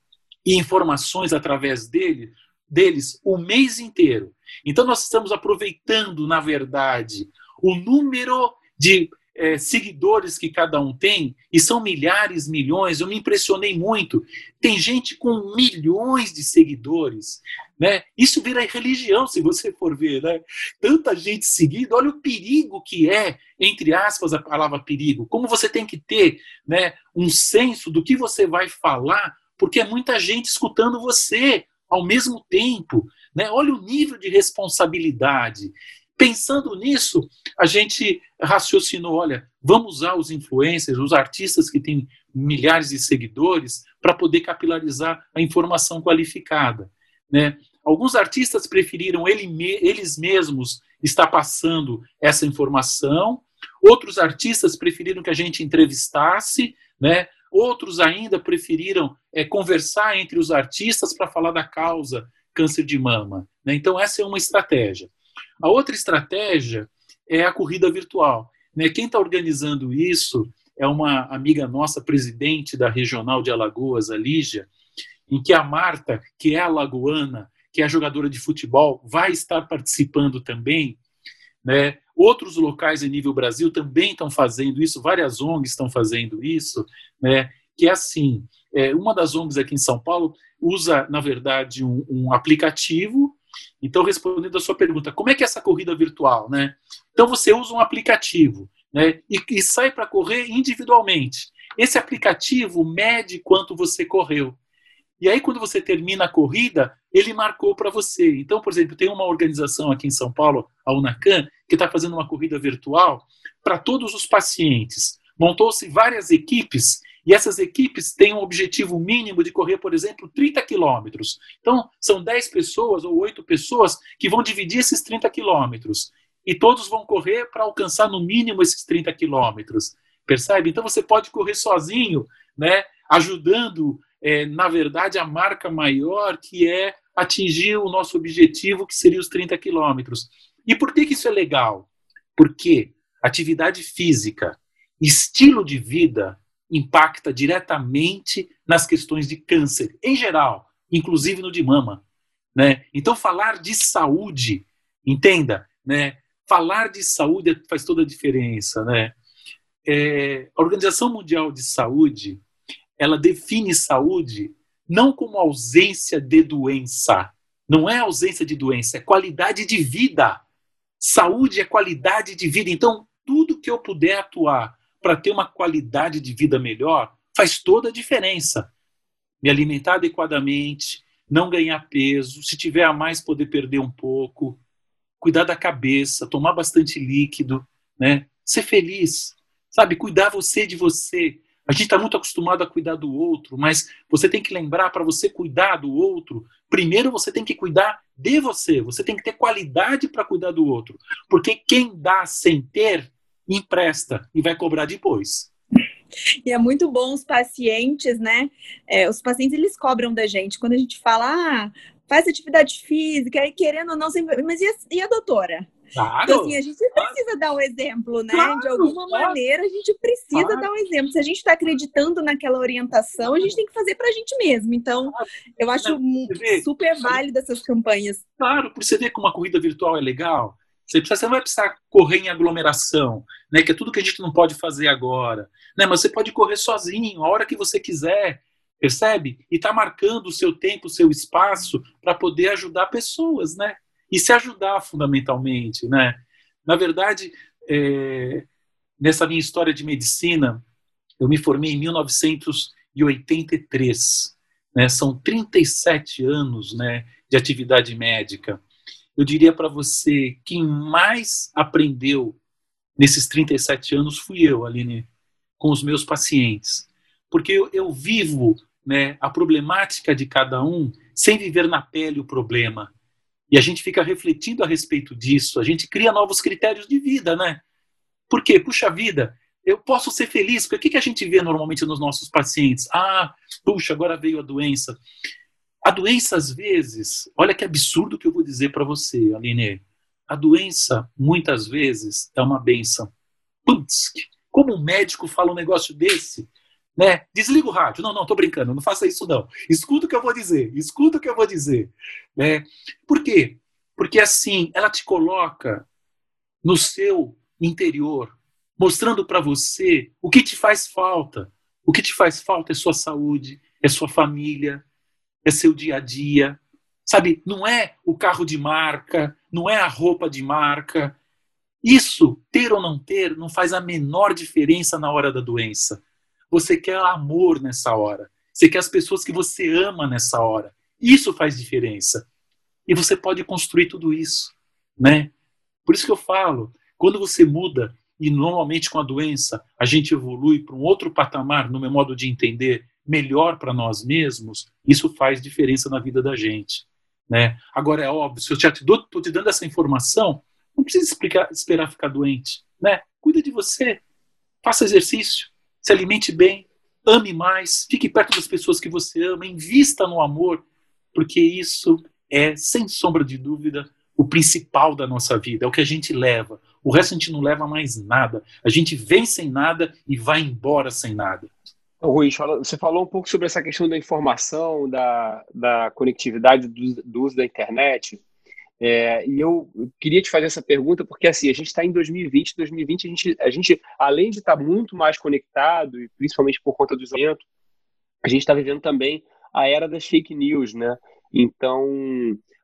[0.46, 2.32] e informações através dele,
[2.70, 4.34] deles o mês inteiro.
[4.66, 7.28] Então, nós estamos aproveitando, na verdade,
[7.62, 13.16] o número de é, seguidores que cada um tem, e são milhares, milhões, eu me
[13.16, 14.24] impressionei muito.
[14.60, 17.42] Tem gente com milhões de seguidores,
[17.80, 18.04] né?
[18.18, 20.42] Isso vira religião, se você for ver, né?
[20.82, 25.26] Tanta gente seguindo, olha o perigo que é, entre aspas, a palavra perigo.
[25.26, 29.88] Como você tem que ter, né, um senso do que você vai falar, porque é
[29.88, 33.50] muita gente escutando você ao mesmo tempo, né?
[33.50, 35.72] Olha o nível de responsabilidade.
[36.20, 42.90] Pensando nisso, a gente raciocinou: olha, vamos usar os influencers, os artistas que têm milhares
[42.90, 46.92] de seguidores, para poder capilarizar a informação qualificada.
[47.32, 47.58] Né?
[47.86, 49.46] Alguns artistas preferiram ele,
[49.82, 53.42] eles mesmos estar passando essa informação,
[53.82, 57.28] outros artistas preferiram que a gente entrevistasse, né?
[57.50, 63.48] outros ainda preferiram é, conversar entre os artistas para falar da causa câncer de mama.
[63.64, 63.74] Né?
[63.74, 65.10] Então, essa é uma estratégia.
[65.62, 66.90] A outra estratégia
[67.30, 68.50] é a corrida virtual.
[68.76, 68.90] Né?
[68.90, 74.68] Quem está organizando isso é uma amiga nossa, presidente da regional de Alagoas, a Lígia,
[75.30, 80.42] em que a Marta, que é alagoana, que é jogadora de futebol, vai estar participando
[80.42, 80.98] também.
[81.64, 81.98] Né?
[82.16, 86.86] Outros locais em nível Brasil também estão fazendo isso, várias ONGs estão fazendo isso,
[87.22, 87.50] né?
[87.78, 92.06] que é assim, é, uma das ONGs aqui em São Paulo usa, na verdade, um,
[92.10, 93.38] um aplicativo
[93.82, 96.76] então, respondendo a sua pergunta, como é que é essa corrida virtual, né?
[97.12, 99.22] Então, você usa um aplicativo, né?
[99.30, 101.48] E, e sai para correr individualmente.
[101.78, 104.58] Esse aplicativo mede quanto você correu.
[105.22, 108.38] E aí, quando você termina a corrida, ele marcou para você.
[108.38, 112.14] Então, por exemplo, tem uma organização aqui em São Paulo, a Unacan, que está fazendo
[112.14, 113.26] uma corrida virtual
[113.64, 115.20] para todos os pacientes.
[115.38, 120.64] Montou-se várias equipes e essas equipes têm um objetivo mínimo de correr, por exemplo, 30
[120.64, 121.38] quilômetros.
[121.60, 126.12] Então, são 10 pessoas ou 8 pessoas que vão dividir esses 30 quilômetros.
[126.44, 129.96] E todos vão correr para alcançar no mínimo esses 30 quilômetros.
[130.26, 130.72] Percebe?
[130.72, 132.26] Então, você pode correr sozinho,
[132.58, 138.96] né, ajudando, é, na verdade, a marca maior, que é atingir o nosso objetivo, que
[138.96, 140.28] seria os 30 quilômetros.
[140.66, 141.88] E por que, que isso é legal?
[142.36, 144.58] Porque atividade física,
[145.00, 146.36] estilo de vida,
[146.70, 152.04] impacta diretamente nas questões de câncer, em geral, inclusive no de mama.
[152.56, 152.86] Né?
[152.94, 154.66] Então, falar de saúde,
[155.06, 156.18] entenda, né?
[156.48, 158.84] falar de saúde faz toda a diferença.
[158.84, 159.14] Né?
[159.88, 162.42] É, a Organização Mundial de Saúde
[162.98, 164.54] ela define saúde
[164.88, 167.32] não como ausência de doença,
[167.68, 170.42] não é ausência de doença, é qualidade de vida.
[171.00, 172.70] Saúde é qualidade de vida.
[172.70, 177.90] Então, tudo que eu puder atuar para ter uma qualidade de vida melhor, faz toda
[177.90, 178.72] a diferença.
[179.42, 184.60] Me alimentar adequadamente, não ganhar peso, se tiver a mais, poder perder um pouco,
[185.20, 187.66] cuidar da cabeça, tomar bastante líquido,
[188.00, 188.26] né?
[188.44, 189.36] Ser feliz,
[189.70, 189.96] sabe?
[189.96, 191.40] Cuidar você de você.
[191.68, 195.04] A gente está muito acostumado a cuidar do outro, mas você tem que lembrar para
[195.04, 198.82] você cuidar do outro, primeiro você tem que cuidar de você.
[198.82, 200.98] Você tem que ter qualidade para cuidar do outro,
[201.30, 203.12] porque quem dá sem ter
[203.50, 205.52] empresta e vai cobrar depois.
[206.46, 208.50] E é muito bom os pacientes, né?
[208.88, 210.60] É, os pacientes eles cobram da gente.
[210.60, 211.72] Quando a gente fala, ah,
[212.08, 214.42] faz atividade física, e querendo ou não, sempre...
[214.42, 215.68] mas e a, e a doutora?
[215.94, 216.24] Claro.
[216.24, 218.34] Então, assim, a gente precisa dar um exemplo, né?
[218.34, 219.26] Claro, de alguma claro.
[219.28, 220.62] maneira, a gente precisa claro.
[220.62, 221.12] dar um exemplo.
[221.12, 224.36] Se a gente está acreditando naquela orientação, a gente tem que fazer para a gente
[224.38, 224.74] mesmo.
[224.74, 225.12] Então,
[225.58, 226.00] eu acho
[226.64, 228.24] super válido essas campanhas.
[228.38, 230.56] Claro, por você ver como uma corrida virtual é legal.
[230.90, 233.62] Você, precisa, você não vai precisar correr em aglomeração, né?
[233.62, 235.50] Que é tudo que a gente não pode fazer agora.
[235.78, 235.86] Né?
[235.86, 238.42] Mas você pode correr sozinho, a hora que você quiser.
[238.80, 239.46] Percebe?
[239.52, 243.76] E está marcando o seu tempo, o seu espaço para poder ajudar pessoas, né?
[244.12, 246.16] e se ajudar fundamentalmente, né?
[246.66, 247.32] Na verdade,
[247.70, 248.44] é,
[249.00, 250.62] nessa minha história de medicina,
[251.20, 254.36] eu me formei em 1983,
[254.76, 254.90] né?
[254.90, 258.60] São 37 anos, né, de atividade médica.
[259.20, 262.40] Eu diria para você, quem mais aprendeu
[262.98, 265.06] nesses 37 anos fui eu, Aline,
[265.58, 266.88] com os meus pacientes.
[267.30, 268.56] Porque eu, eu vivo
[268.86, 272.94] né, a problemática de cada um sem viver na pele o problema
[273.52, 277.36] e a gente fica refletindo a respeito disso, a gente cria novos critérios de vida,
[277.36, 277.60] né?
[278.30, 278.58] Por quê?
[278.58, 282.30] Puxa vida, eu posso ser feliz, porque o que, a gente vê normalmente nos nossos
[282.30, 282.88] pacientes?
[282.94, 283.34] Ah,
[283.66, 284.98] puxa, agora veio a doença.
[285.84, 289.82] A doença, às vezes, olha que absurdo que eu vou dizer para você, Aline.
[290.28, 293.12] A doença, muitas vezes, é uma benção.
[293.66, 294.12] Putz,
[294.52, 296.48] como um médico fala um negócio desse?
[297.00, 297.26] né?
[297.34, 298.04] Desliga o rádio.
[298.04, 299.48] Não, não, tô brincando, não faça isso não.
[299.70, 301.90] Escuta o que eu vou dizer, escuta o que eu vou dizer,
[302.36, 302.66] né?
[303.08, 303.58] Por quê?
[303.96, 305.88] Porque assim, ela te coloca
[306.62, 308.38] no seu interior,
[308.78, 311.50] mostrando para você o que te faz falta.
[311.86, 314.84] O que te faz falta é sua saúde, é sua família,
[315.46, 316.60] é seu dia a dia.
[317.06, 321.18] Sabe, não é o carro de marca, não é a roupa de marca.
[321.84, 326.04] Isso, ter ou não ter, não faz a menor diferença na hora da doença.
[326.52, 328.30] Você quer amor nessa hora.
[328.54, 330.74] Você quer as pessoas que você ama nessa hora.
[331.00, 332.28] Isso faz diferença.
[332.88, 334.54] E você pode construir tudo isso,
[334.98, 335.32] né?
[335.86, 340.14] Por isso que eu falo, quando você muda e normalmente com a doença a gente
[340.14, 345.10] evolui para um outro patamar no meu modo de entender melhor para nós mesmos, isso
[345.16, 346.86] faz diferença na vida da gente,
[347.28, 347.58] né?
[347.74, 350.44] Agora é óbvio, se eu já te dou, tô te dando essa informação,
[350.78, 353.02] não precisa explicar, esperar ficar doente, né?
[353.20, 354.00] Cuida de você,
[354.64, 355.48] faça exercício,
[355.82, 356.68] se alimente bem,
[357.04, 360.64] ame mais, fique perto das pessoas que você ama, invista no amor,
[361.12, 361.98] porque isso
[362.32, 366.14] é, sem sombra de dúvida, o principal da nossa vida, é o que a gente
[366.14, 366.62] leva.
[366.84, 368.44] O resto a gente não leva mais nada.
[368.64, 371.50] A gente vem sem nada e vai embora sem nada.
[372.02, 377.24] Rui, você falou um pouco sobre essa questão da informação, da, da conectividade, do, do
[377.24, 378.22] uso da internet.
[378.82, 382.56] É, e eu queria te fazer essa pergunta porque assim a gente está em 2020,
[382.56, 386.74] 2020 a gente, a gente além de estar tá muito mais conectado e principalmente por
[386.78, 387.46] conta do isolamento,
[388.24, 389.22] a gente está vivendo também
[389.54, 390.96] a era das fake news, né?
[391.34, 391.86] Então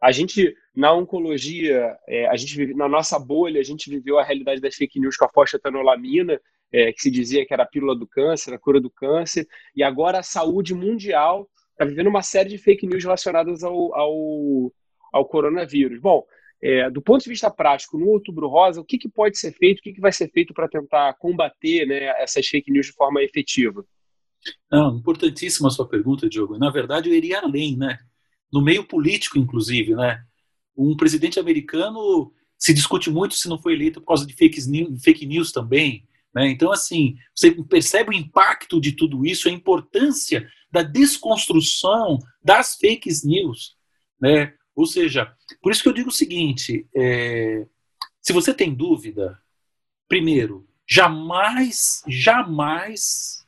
[0.01, 4.23] a gente na oncologia, é, a gente vive, na nossa bolha a gente viveu a
[4.23, 6.39] realidade das fake news com a fosfatanolamina,
[6.71, 9.83] é, que se dizia que era a pílula do câncer, a cura do câncer, e
[9.83, 14.71] agora a saúde mundial está vivendo uma série de fake news relacionadas ao, ao
[15.15, 15.99] ao coronavírus.
[16.01, 16.25] Bom,
[16.61, 19.79] é, do ponto de vista prático, no Outubro Rosa, o que, que pode ser feito,
[19.79, 23.23] o que, que vai ser feito para tentar combater né, essas fake news de forma
[23.23, 23.85] efetiva?
[24.69, 26.57] Não, importantíssima a sua pergunta, Diogo.
[26.57, 27.97] Na verdade, eu iria além, né?
[28.51, 30.21] No meio político, inclusive, né?
[30.75, 35.01] Um presidente americano se discute muito se não foi eleito por causa de fake news,
[35.01, 36.05] fake news também.
[36.35, 36.49] Né?
[36.49, 43.09] Então, assim, você percebe o impacto de tudo isso, a importância da desconstrução das fake
[43.23, 43.77] news.
[44.19, 44.53] Né?
[44.75, 47.65] Ou seja, por isso que eu digo o seguinte: é,
[48.21, 49.39] se você tem dúvida,
[50.09, 53.47] primeiro, jamais, jamais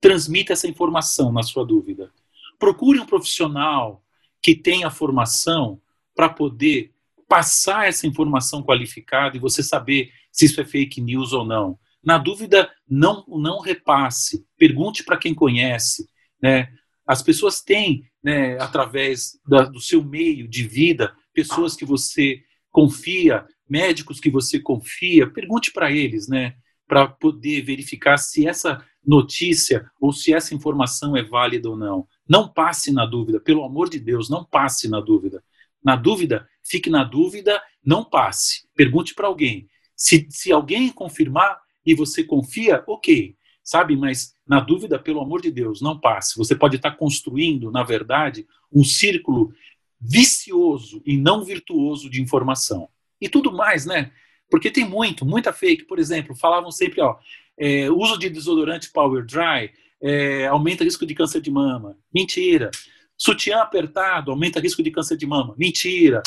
[0.00, 2.10] transmita essa informação na sua dúvida.
[2.58, 4.02] Procure um profissional
[4.40, 5.80] que tenha formação
[6.14, 6.92] para poder
[7.28, 11.78] passar essa informação qualificada e você saber se isso é fake news ou não.
[12.04, 14.44] Na dúvida, não, não repasse.
[14.56, 16.06] Pergunte para quem conhece.
[16.40, 16.68] Né?
[17.06, 23.46] As pessoas têm né, através da, do seu meio de vida, pessoas que você confia,
[23.68, 26.54] médicos que você confia, pergunte para eles, né,
[26.86, 32.06] para poder verificar se essa notícia ou se essa informação é válida ou não.
[32.28, 35.42] Não passe na dúvida, pelo amor de Deus, não passe na dúvida.
[35.82, 38.68] Na dúvida, fique na dúvida, não passe.
[38.74, 39.68] Pergunte para alguém.
[39.96, 43.96] Se, se alguém confirmar e você confia, ok sabe?
[43.96, 46.36] Mas, na dúvida, pelo amor de Deus, não passe.
[46.36, 49.52] Você pode estar construindo, na verdade, um círculo
[50.00, 52.88] vicioso e não virtuoso de informação.
[53.20, 54.10] E tudo mais, né?
[54.50, 55.84] Porque tem muito, muita fake.
[55.84, 57.16] Por exemplo, falavam sempre, ó,
[57.56, 59.70] é, uso de desodorante Power Dry
[60.02, 61.96] é, aumenta risco de câncer de mama.
[62.12, 62.70] Mentira.
[63.16, 65.54] Sutiã apertado aumenta risco de câncer de mama.
[65.56, 66.22] Mentira.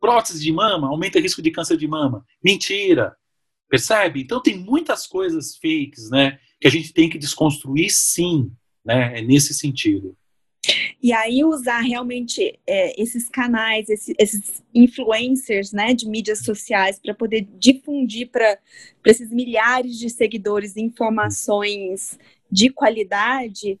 [0.00, 2.24] Prótese de mama aumenta risco de câncer de mama.
[2.42, 3.16] Mentira.
[3.72, 4.20] Percebe?
[4.20, 6.38] Então tem muitas coisas fakes, né?
[6.60, 8.52] Que a gente tem que desconstruir, sim,
[8.84, 9.18] né?
[9.18, 10.14] É nesse sentido.
[11.02, 17.14] E aí usar realmente é, esses canais, esses, esses, influencers né, de mídias sociais para
[17.14, 18.58] poder difundir para
[19.06, 22.18] esses milhares de seguidores informações
[22.50, 23.80] de qualidade,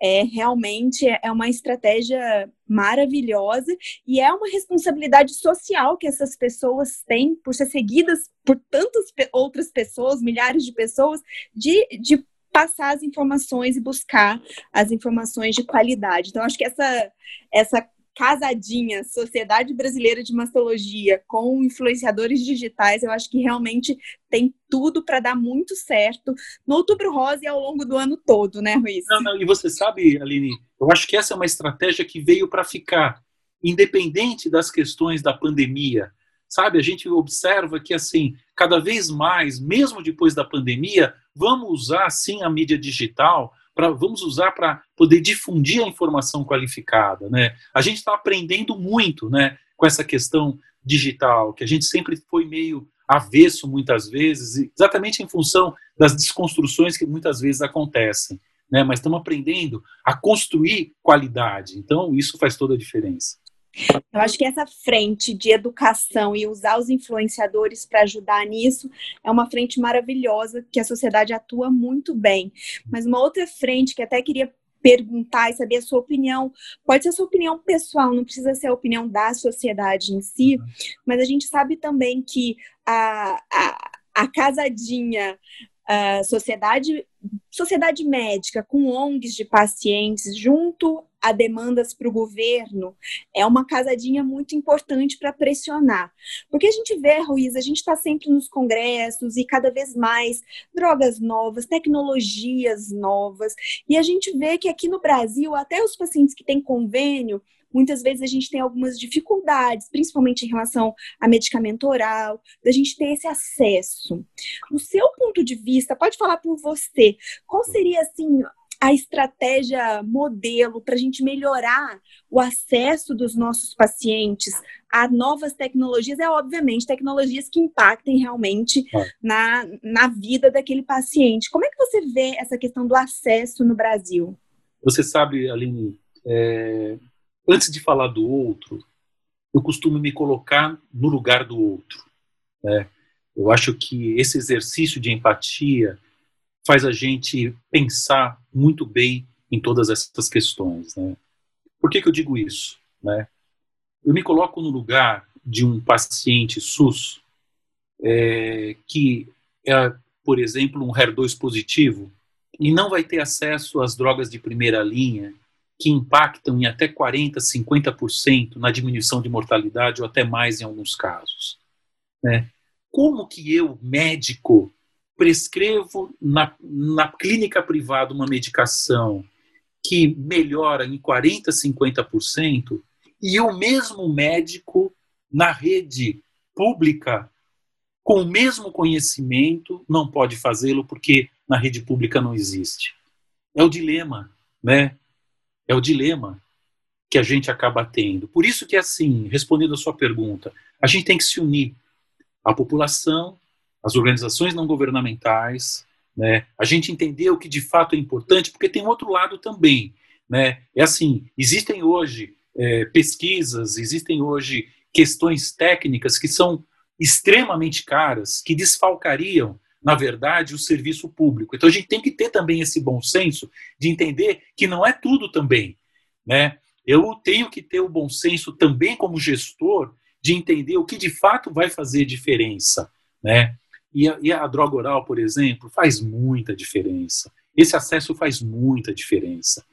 [0.00, 3.76] é realmente é uma estratégia maravilhosa
[4.06, 9.70] e é uma responsabilidade social que essas pessoas têm por ser seguidas por tantas outras
[9.70, 11.20] pessoas, milhares de pessoas,
[11.54, 14.40] de, de passar as informações e buscar
[14.72, 16.30] as informações de qualidade.
[16.30, 17.12] Então, acho que essa,
[17.52, 17.88] essa
[18.18, 23.96] casadinha, Sociedade Brasileira de Mastologia, com influenciadores digitais, eu acho que realmente
[24.28, 26.34] tem tudo para dar muito certo
[26.66, 29.04] no Outubro Rosa e ao longo do ano todo, né, Ruiz?
[29.08, 30.50] Não, não, e você sabe, Aline,
[30.80, 33.22] eu acho que essa é uma estratégia que veio para ficar,
[33.62, 36.10] independente das questões da pandemia.
[36.48, 42.10] Sabe, a gente observa que, assim, cada vez mais, mesmo depois da pandemia, vamos usar,
[42.10, 47.54] sim, a mídia digital Pra, vamos usar para poder difundir a informação qualificada, né?
[47.72, 52.44] A gente está aprendendo muito, né, com essa questão digital, que a gente sempre foi
[52.44, 58.82] meio avesso muitas vezes, exatamente em função das desconstruções que muitas vezes acontecem, né?
[58.82, 61.78] Mas estamos aprendendo a construir qualidade.
[61.78, 63.36] Então, isso faz toda a diferença.
[64.12, 68.90] Eu acho que essa frente de educação e usar os influenciadores para ajudar nisso
[69.24, 72.52] é uma frente maravilhosa que a sociedade atua muito bem.
[72.90, 74.52] Mas uma outra frente que até queria
[74.82, 76.52] perguntar e saber a sua opinião.
[76.84, 80.56] Pode ser a sua opinião pessoal, não precisa ser a opinião da sociedade em si,
[80.56, 80.66] uhum.
[81.04, 82.56] mas a gente sabe também que
[82.86, 85.38] a, a, a casadinha,
[85.88, 87.06] a sociedade,
[87.50, 92.94] sociedade médica com ONGs de pacientes junto a demandas para o governo,
[93.34, 96.12] é uma casadinha muito importante para pressionar.
[96.50, 100.40] Porque a gente vê, Ruiz, a gente está sempre nos congressos e cada vez mais
[100.74, 103.54] drogas novas, tecnologias novas,
[103.88, 108.02] e a gente vê que aqui no Brasil, até os pacientes que têm convênio, muitas
[108.02, 113.12] vezes a gente tem algumas dificuldades, principalmente em relação a medicamento oral, da gente ter
[113.12, 114.24] esse acesso.
[114.70, 117.16] No seu ponto de vista, pode falar por você,
[117.46, 118.42] qual seria assim
[118.80, 122.00] a estratégia modelo para a gente melhorar
[122.30, 124.54] o acesso dos nossos pacientes
[124.90, 128.84] a novas tecnologias, é obviamente tecnologias que impactem realmente
[129.22, 131.50] na, na vida daquele paciente.
[131.50, 134.38] Como é que você vê essa questão do acesso no Brasil?
[134.82, 136.98] Você sabe, Aline, é,
[137.48, 138.84] antes de falar do outro,
[139.54, 142.04] eu costumo me colocar no lugar do outro.
[142.62, 142.88] Né?
[143.34, 145.98] Eu acho que esse exercício de empatia
[146.66, 150.94] faz a gente pensar muito bem em todas essas questões.
[150.96, 151.16] Né?
[151.80, 152.78] Por que, que eu digo isso?
[153.02, 153.26] Né?
[154.04, 157.22] Eu me coloco no lugar de um paciente SUS
[158.02, 159.28] é, que
[159.66, 159.92] é,
[160.22, 162.12] por exemplo, um HER2 positivo
[162.60, 165.32] e não vai ter acesso às drogas de primeira linha
[165.78, 170.94] que impactam em até 40%, 50% na diminuição de mortalidade ou até mais em alguns
[170.94, 171.58] casos.
[172.22, 172.48] Né?
[172.90, 174.72] Como que eu, médico,
[175.16, 179.24] prescrevo na, na clínica privada uma medicação
[179.84, 182.80] que melhora em 40%, 50%,
[183.20, 184.92] e o mesmo médico
[185.30, 186.22] na rede
[186.54, 187.30] pública,
[188.02, 192.94] com o mesmo conhecimento, não pode fazê-lo porque na rede pública não existe.
[193.54, 194.30] É o dilema,
[194.62, 194.96] né?
[195.68, 196.42] É o dilema
[197.10, 198.26] que a gente acaba tendo.
[198.26, 200.52] Por isso que, assim, respondendo a sua pergunta,
[200.82, 201.74] a gente tem que se unir.
[202.44, 203.38] A população,
[203.82, 206.46] as organizações não governamentais, né?
[206.58, 209.94] A gente entender o que de fato é importante, porque tem outro lado também,
[210.28, 210.62] né?
[210.74, 216.64] É assim, existem hoje é, pesquisas, existem hoje questões técnicas que são
[216.98, 221.54] extremamente caras, que desfalcariam, na verdade, o serviço público.
[221.54, 224.92] Então a gente tem que ter também esse bom senso de entender que não é
[224.92, 225.78] tudo também,
[226.26, 226.58] né?
[226.86, 231.10] Eu tenho que ter o bom senso também como gestor de entender o que de
[231.10, 232.90] fato vai fazer diferença,
[233.22, 233.56] né?
[233.94, 237.32] E a, e a droga oral, por exemplo, faz muita diferença.
[237.56, 239.64] Esse acesso faz muita diferença.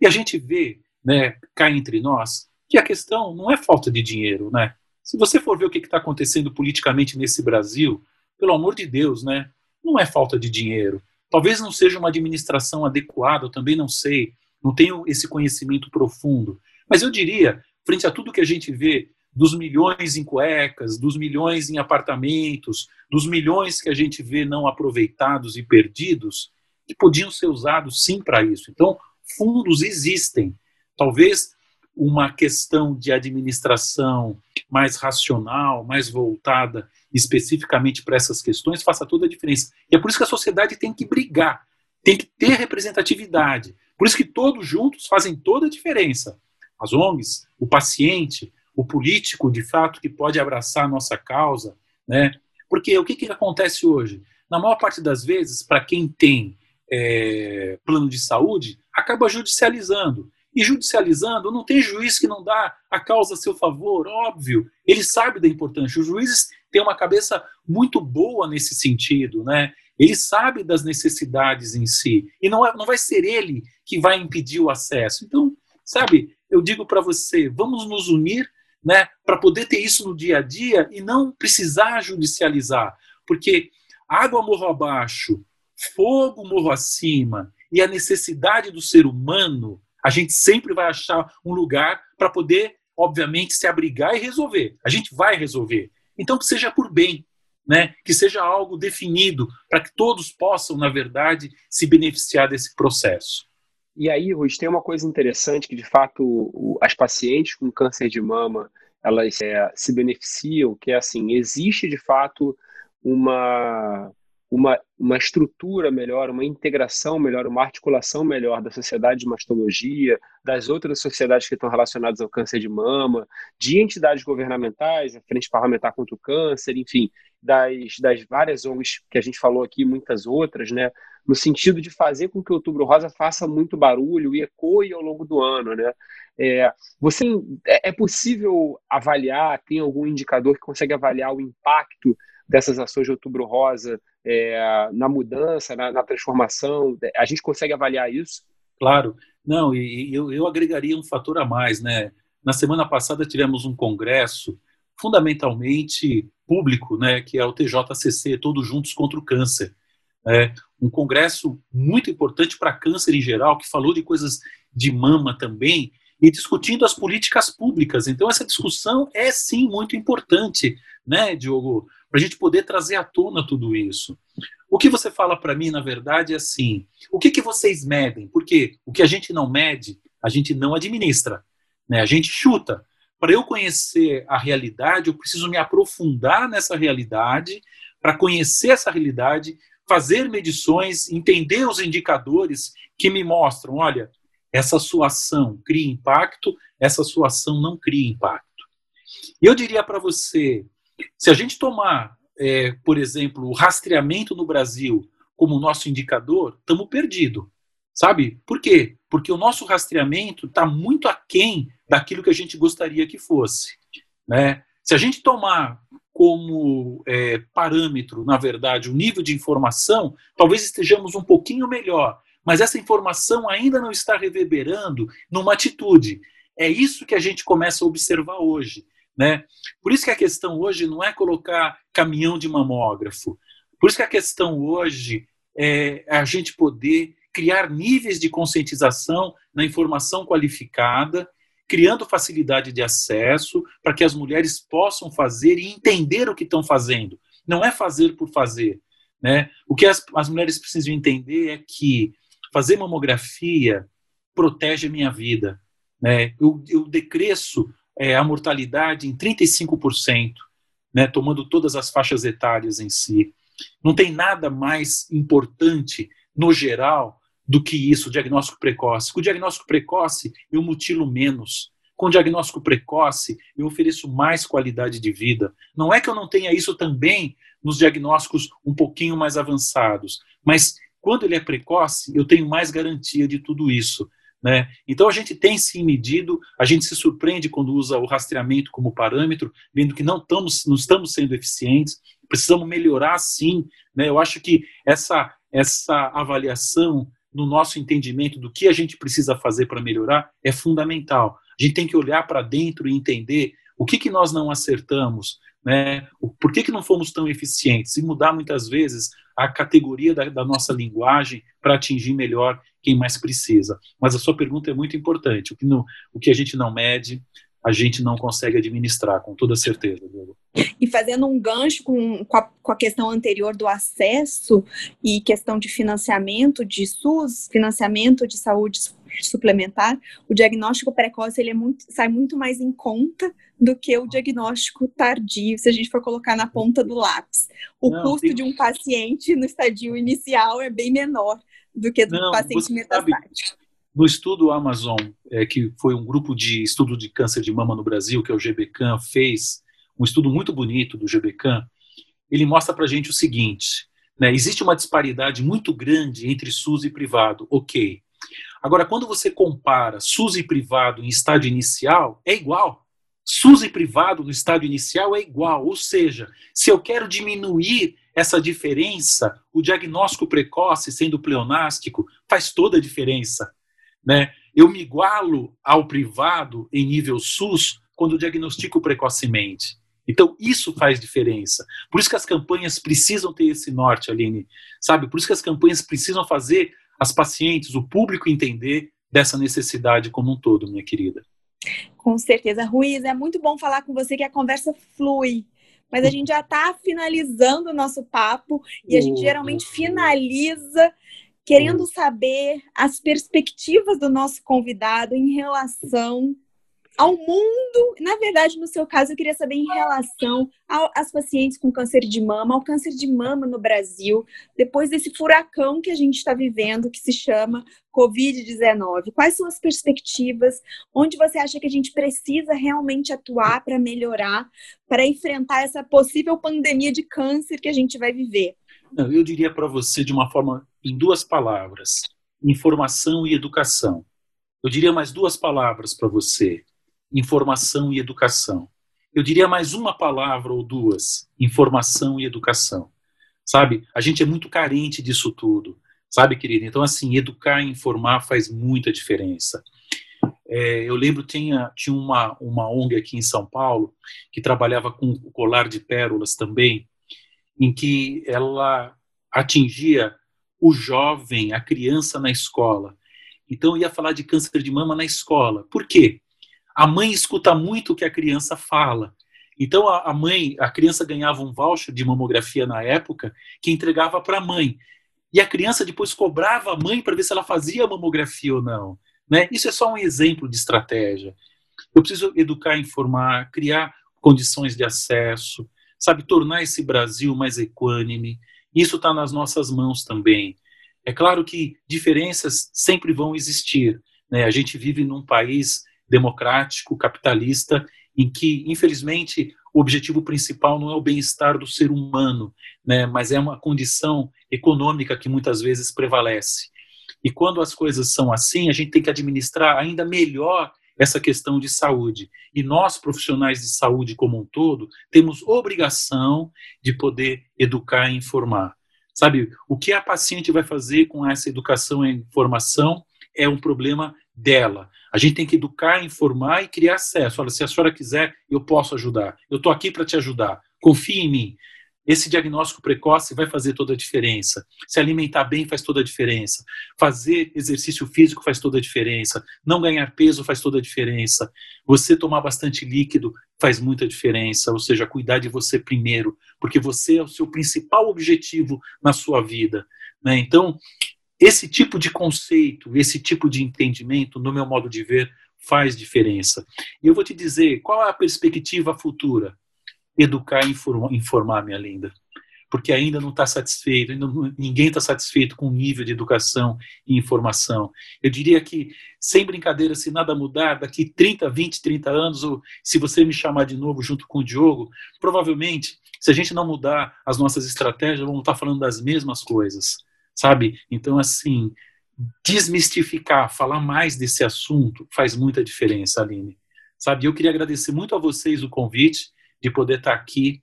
[0.00, 4.02] E a gente vê, né, cá entre nós, que a questão não é falta de
[4.02, 4.74] dinheiro, né?
[5.02, 8.02] Se você for ver o que está acontecendo politicamente nesse Brasil,
[8.38, 9.50] pelo amor de Deus, né?
[9.82, 11.02] Não é falta de dinheiro.
[11.30, 14.32] Talvez não seja uma administração adequada, eu também não sei,
[14.62, 16.60] não tenho esse conhecimento profundo.
[16.88, 21.16] Mas eu diria, frente a tudo que a gente vê dos milhões em cuecas, dos
[21.16, 26.50] milhões em apartamentos, dos milhões que a gente vê não aproveitados e perdidos,
[26.86, 28.70] que podiam ser usados sim para isso.
[28.70, 28.98] Então,
[29.36, 30.54] fundos existem.
[30.96, 31.50] Talvez
[31.98, 34.40] uma questão de administração
[34.70, 39.72] mais racional, mais voltada especificamente para essas questões, faça toda a diferença.
[39.90, 41.66] E é por isso que a sociedade tem que brigar,
[42.04, 43.74] tem que ter representatividade.
[43.96, 46.38] Por isso que todos juntos fazem toda a diferença.
[46.80, 51.76] As ONGs, o paciente, o político, de fato, que pode abraçar a nossa causa,
[52.06, 52.30] né?
[52.70, 54.22] Porque o que, que acontece hoje?
[54.48, 56.56] Na maior parte das vezes, para quem tem
[56.90, 60.30] é, plano de saúde, acaba judicializando.
[60.58, 64.68] E judicializando, não tem juiz que não dá a causa a seu favor, óbvio.
[64.84, 66.00] Ele sabe da importância.
[66.00, 69.72] Os juízes têm uma cabeça muito boa nesse sentido, né?
[69.96, 72.26] Ele sabe das necessidades em si.
[72.42, 75.24] E não, é, não vai ser ele que vai impedir o acesso.
[75.24, 78.50] Então, sabe, eu digo para você, vamos nos unir
[78.84, 82.98] né, para poder ter isso no dia a dia e não precisar judicializar.
[83.24, 83.70] Porque
[84.08, 85.40] água morro abaixo,
[85.94, 91.52] fogo morro acima e a necessidade do ser humano a gente sempre vai achar um
[91.52, 94.76] lugar para poder, obviamente, se abrigar e resolver.
[94.84, 95.90] A gente vai resolver.
[96.16, 97.26] Então, que seja por bem,
[97.66, 97.94] né?
[98.04, 103.46] que seja algo definido, para que todos possam, na verdade, se beneficiar desse processo.
[103.96, 108.20] E aí, Ruiz, tem uma coisa interessante que, de fato, as pacientes com câncer de
[108.20, 108.70] mama,
[109.02, 112.56] elas é, se beneficiam, que é assim, existe, de fato,
[113.02, 114.12] uma
[114.50, 120.70] uma, uma estrutura melhor, uma integração melhor, uma articulação melhor da sociedade de mastologia, das
[120.70, 123.28] outras sociedades que estão relacionadas ao câncer de mama,
[123.58, 127.10] de entidades governamentais, a Frente Parlamentar contra o Câncer, enfim,
[127.42, 130.90] das, das várias ONGs que a gente falou aqui, muitas outras, né,
[131.26, 135.02] no sentido de fazer com que o Outubro Rosa faça muito barulho e ecoe ao
[135.02, 135.92] longo do ano, né?
[136.40, 137.26] É, você
[137.66, 139.60] é, é possível avaliar?
[139.66, 142.16] Tem algum indicador que consegue avaliar o impacto
[142.48, 146.96] dessas ações de Outubro Rosa é, na mudança, na, na, transformação?
[147.16, 148.42] A gente consegue avaliar isso?
[148.78, 149.16] Claro.
[149.44, 152.12] Não, e, eu, eu agregaria um fator a mais, né?
[152.44, 154.58] Na semana passada tivemos um congresso
[155.00, 159.74] fundamentalmente público, né, que é o TJCC, Todos Juntos contra o Câncer.
[160.26, 164.40] É um congresso muito importante para câncer em geral, que falou de coisas
[164.74, 168.08] de mama também, e discutindo as políticas públicas.
[168.08, 170.76] Então, essa discussão é sim muito importante,
[171.06, 171.86] né, Diogo?
[172.10, 174.18] Para a gente poder trazer à tona tudo isso.
[174.70, 178.28] O que você fala para mim, na verdade, é assim: o que, que vocês medem?
[178.28, 181.44] Porque o que a gente não mede, a gente não administra,
[181.88, 182.00] né?
[182.00, 182.84] a gente chuta.
[183.20, 187.60] Para eu conhecer a realidade, eu preciso me aprofundar nessa realidade,
[188.00, 194.10] para conhecer essa realidade, fazer medições, entender os indicadores que me mostram: olha,
[194.52, 198.46] essa sua ação cria impacto, essa sua ação não cria impacto.
[199.42, 200.64] E eu diria para você,
[201.16, 206.88] se a gente tomar, é, por exemplo, o rastreamento no Brasil como nosso indicador, estamos
[206.88, 207.44] perdidos.
[207.94, 208.40] Sabe?
[208.46, 208.96] Por quê?
[209.10, 213.76] Porque o nosso rastreamento está muito aquém daquilo que a gente gostaria que fosse.
[214.26, 214.62] Né?
[214.84, 215.80] Se a gente tomar
[216.12, 222.60] como é, parâmetro, na verdade, o nível de informação, talvez estejamos um pouquinho melhor, mas
[222.60, 226.20] essa informação ainda não está reverberando numa atitude.
[226.58, 228.84] É isso que a gente começa a observar hoje.
[229.18, 229.44] Né?
[229.82, 233.36] Por isso que a questão hoje não é colocar caminhão de mamógrafo.
[233.80, 239.64] Por isso que a questão hoje é a gente poder criar níveis de conscientização na
[239.64, 241.28] informação qualificada,
[241.66, 246.62] criando facilidade de acesso para que as mulheres possam fazer e entender o que estão
[246.62, 247.18] fazendo.
[247.46, 248.80] Não é fazer por fazer.
[249.20, 249.50] Né?
[249.66, 252.12] O que as, as mulheres precisam entender é que
[252.52, 253.86] fazer mamografia
[254.32, 255.60] protege a minha vida.
[256.00, 256.34] Né?
[256.40, 260.34] Eu, eu decresço é, a mortalidade em 35%,
[260.94, 263.34] né, tomando todas as faixas etárias em si.
[263.82, 269.12] Não tem nada mais importante, no geral, do que isso, o diagnóstico precoce.
[269.12, 271.72] Com o diagnóstico precoce, eu mutilo menos.
[271.96, 275.52] Com o diagnóstico precoce, eu ofereço mais qualidade de vida.
[275.76, 280.76] Não é que eu não tenha isso também nos diagnósticos um pouquinho mais avançados, mas
[281.00, 284.08] quando ele é precoce, eu tenho mais garantia de tudo isso.
[284.42, 284.68] Né?
[284.86, 288.94] Então a gente tem sim medido, a gente se surpreende quando usa o rastreamento como
[288.94, 293.66] parâmetro, vendo que não estamos, não estamos sendo eficientes, precisamos melhorar sim.
[293.94, 294.08] Né?
[294.08, 299.66] Eu acho que essa, essa avaliação no nosso entendimento do que a gente precisa fazer
[299.66, 301.38] para melhorar é fundamental.
[301.58, 305.38] A gente tem que olhar para dentro e entender o que, que nós não acertamos,
[305.64, 306.06] né?
[306.40, 310.44] por que, que não fomos tão eficientes e mudar muitas vezes a categoria da, da
[310.44, 313.78] nossa linguagem para atingir melhor quem mais precisa.
[314.00, 315.52] Mas a sua pergunta é muito importante.
[315.52, 317.22] O que, não, o que a gente não mede,
[317.64, 320.08] a gente não consegue administrar, com toda certeza.
[320.80, 324.64] E fazendo um gancho com, com a, com, a, questão anterior do acesso
[325.02, 328.80] e questão de financiamento de SUS, financiamento de saúde
[329.20, 329.98] suplementar,
[330.28, 334.86] o diagnóstico precoce ele é muito, sai muito mais em conta do que o diagnóstico
[334.88, 337.48] tardio, se a gente for colocar na ponta do lápis.
[337.80, 338.34] O Não, custo tem...
[338.34, 341.40] de um paciente no estadio inicial é bem menor
[341.78, 343.58] do que do Não, paciente metastático.
[343.94, 344.98] No estudo Amazon,
[345.30, 348.34] é, que foi um grupo de estudo de câncer de mama no Brasil, que é
[348.34, 349.62] o GBCAM, fez
[349.98, 351.66] um estudo muito bonito do GBCAM,
[352.30, 356.84] ele mostra para a gente o seguinte, né, existe uma disparidade muito grande entre SUS
[356.84, 358.02] e privado, ok.
[358.62, 362.84] Agora, quando você compara SUS e privado em estádio inicial, é igual.
[363.24, 368.40] SUS e privado no estádio inicial é igual, ou seja, se eu quero diminuir essa
[368.40, 373.48] diferença, o diagnóstico precoce, sendo pleonástico, faz toda a diferença.
[374.04, 374.32] Né?
[374.54, 379.76] Eu me igualo ao privado em nível SUS quando diagnostico precocemente.
[380.06, 381.64] Então, isso faz diferença.
[381.90, 384.48] Por isso que as campanhas precisam ter esse norte, Aline.
[384.80, 385.08] Sabe?
[385.08, 390.32] Por isso que as campanhas precisam fazer as pacientes, o público entender dessa necessidade como
[390.32, 391.22] um todo, minha querida.
[391.96, 392.64] Com certeza.
[392.64, 395.44] Ruiz, é muito bom falar com você que a conversa flui.
[395.90, 400.92] Mas a gente já está finalizando o nosso papo e a gente geralmente finaliza
[401.44, 406.36] querendo saber as perspectivas do nosso convidado em relação
[406.98, 407.94] ao mundo.
[408.00, 412.20] Na verdade, no seu caso, eu queria saber em relação às pacientes com câncer de
[412.20, 414.26] mama, ao câncer de mama no Brasil,
[414.56, 417.64] depois desse furacão que a gente está vivendo, que se chama
[417.96, 419.12] Covid-19.
[419.14, 420.60] Quais são as perspectivas?
[420.92, 424.48] Onde você acha que a gente precisa realmente atuar para melhorar,
[424.88, 428.56] para enfrentar essa possível pandemia de câncer que a gente vai viver?
[428.96, 432.02] Eu diria para você de uma forma em duas palavras:
[432.42, 434.04] informação e educação.
[434.64, 436.64] Eu diria mais duas palavras para você:
[437.12, 438.68] informação e educação.
[439.14, 442.90] Eu diria mais uma palavra ou duas: informação e educação.
[443.44, 443.86] Sabe?
[443.94, 445.78] A gente é muito carente disso tudo.
[446.10, 446.66] Sabe, querida?
[446.66, 449.62] Então, assim, educar e informar faz muita diferença.
[450.48, 453.94] É, eu lembro tinha tinha uma uma ONG aqui em São Paulo
[454.32, 456.88] que trabalhava com o colar de pérolas também,
[457.60, 458.94] em que ela
[459.30, 460.14] atingia
[460.60, 462.96] o jovem, a criança na escola.
[463.48, 465.64] Então ia falar de câncer de mama na escola.
[465.70, 466.20] Por quê?
[466.78, 469.12] A mãe escuta muito o que a criança fala.
[469.58, 474.38] Então a, mãe, a criança ganhava um voucher de mamografia na época que entregava para
[474.38, 474.78] a mãe.
[475.32, 478.96] E a criança depois cobrava a mãe para ver se ela fazia mamografia ou não.
[479.28, 479.48] Né?
[479.50, 481.34] Isso é só um exemplo de estratégia.
[481.92, 485.68] Eu preciso educar, informar, criar condições de acesso,
[485.98, 488.38] sabe, tornar esse Brasil mais equânime.
[488.72, 490.56] Isso está nas nossas mãos também.
[491.04, 494.00] É claro que diferenças sempre vão existir.
[494.30, 494.44] Né?
[494.44, 497.84] A gente vive num país democrático, capitalista,
[498.16, 502.52] em que, infelizmente, o objetivo principal não é o bem-estar do ser humano,
[502.84, 503.06] né?
[503.06, 506.68] mas é uma condição econômica que muitas vezes prevalece.
[507.22, 511.60] E quando as coisas são assim, a gente tem que administrar ainda melhor essa questão
[511.60, 512.28] de saúde.
[512.52, 516.50] E nós, profissionais de saúde como um todo, temos obrigação
[516.82, 518.74] de poder educar e informar.
[519.14, 523.04] Sabe, o que a paciente vai fazer com essa educação e informação
[523.36, 524.90] é um problema dela.
[525.12, 527.40] A gente tem que educar, informar e criar acesso.
[527.40, 529.36] Olha, se a senhora quiser, eu posso ajudar.
[529.50, 530.60] Eu estou aqui para te ajudar.
[530.80, 531.56] Confie em mim.
[532.08, 534.64] Esse diagnóstico precoce vai fazer toda a diferença.
[534.86, 536.64] Se alimentar bem faz toda a diferença.
[536.98, 539.44] Fazer exercício físico faz toda a diferença.
[539.64, 541.52] Não ganhar peso faz toda a diferença.
[541.84, 544.72] Você tomar bastante líquido faz muita diferença.
[544.72, 549.42] Ou seja, cuidar de você primeiro, porque você é o seu principal objetivo na sua
[549.42, 549.86] vida.
[550.24, 550.38] Né?
[550.38, 550.78] Então,
[551.40, 556.66] esse tipo de conceito, esse tipo de entendimento, no meu modo de ver, faz diferença.
[557.02, 559.56] E eu vou te dizer, qual é a perspectiva futura?
[560.18, 560.74] educar e
[561.16, 562.12] informar, minha linda.
[562.70, 566.76] Porque ainda não está satisfeito, não, ninguém está satisfeito com o nível de educação
[567.06, 567.90] e informação.
[568.22, 572.98] Eu diria que, sem brincadeira, se nada mudar, daqui 30, 20, 30 anos, ou se
[572.98, 577.16] você me chamar de novo junto com o Diogo, provavelmente, se a gente não mudar
[577.24, 579.96] as nossas estratégias, vamos estar falando das mesmas coisas,
[580.38, 580.78] sabe?
[580.88, 581.72] Então, assim,
[582.46, 586.56] desmistificar, falar mais desse assunto faz muita diferença, Aline.
[586.96, 589.30] Sabe, eu queria agradecer muito a vocês o convite
[589.60, 590.62] de poder estar aqui,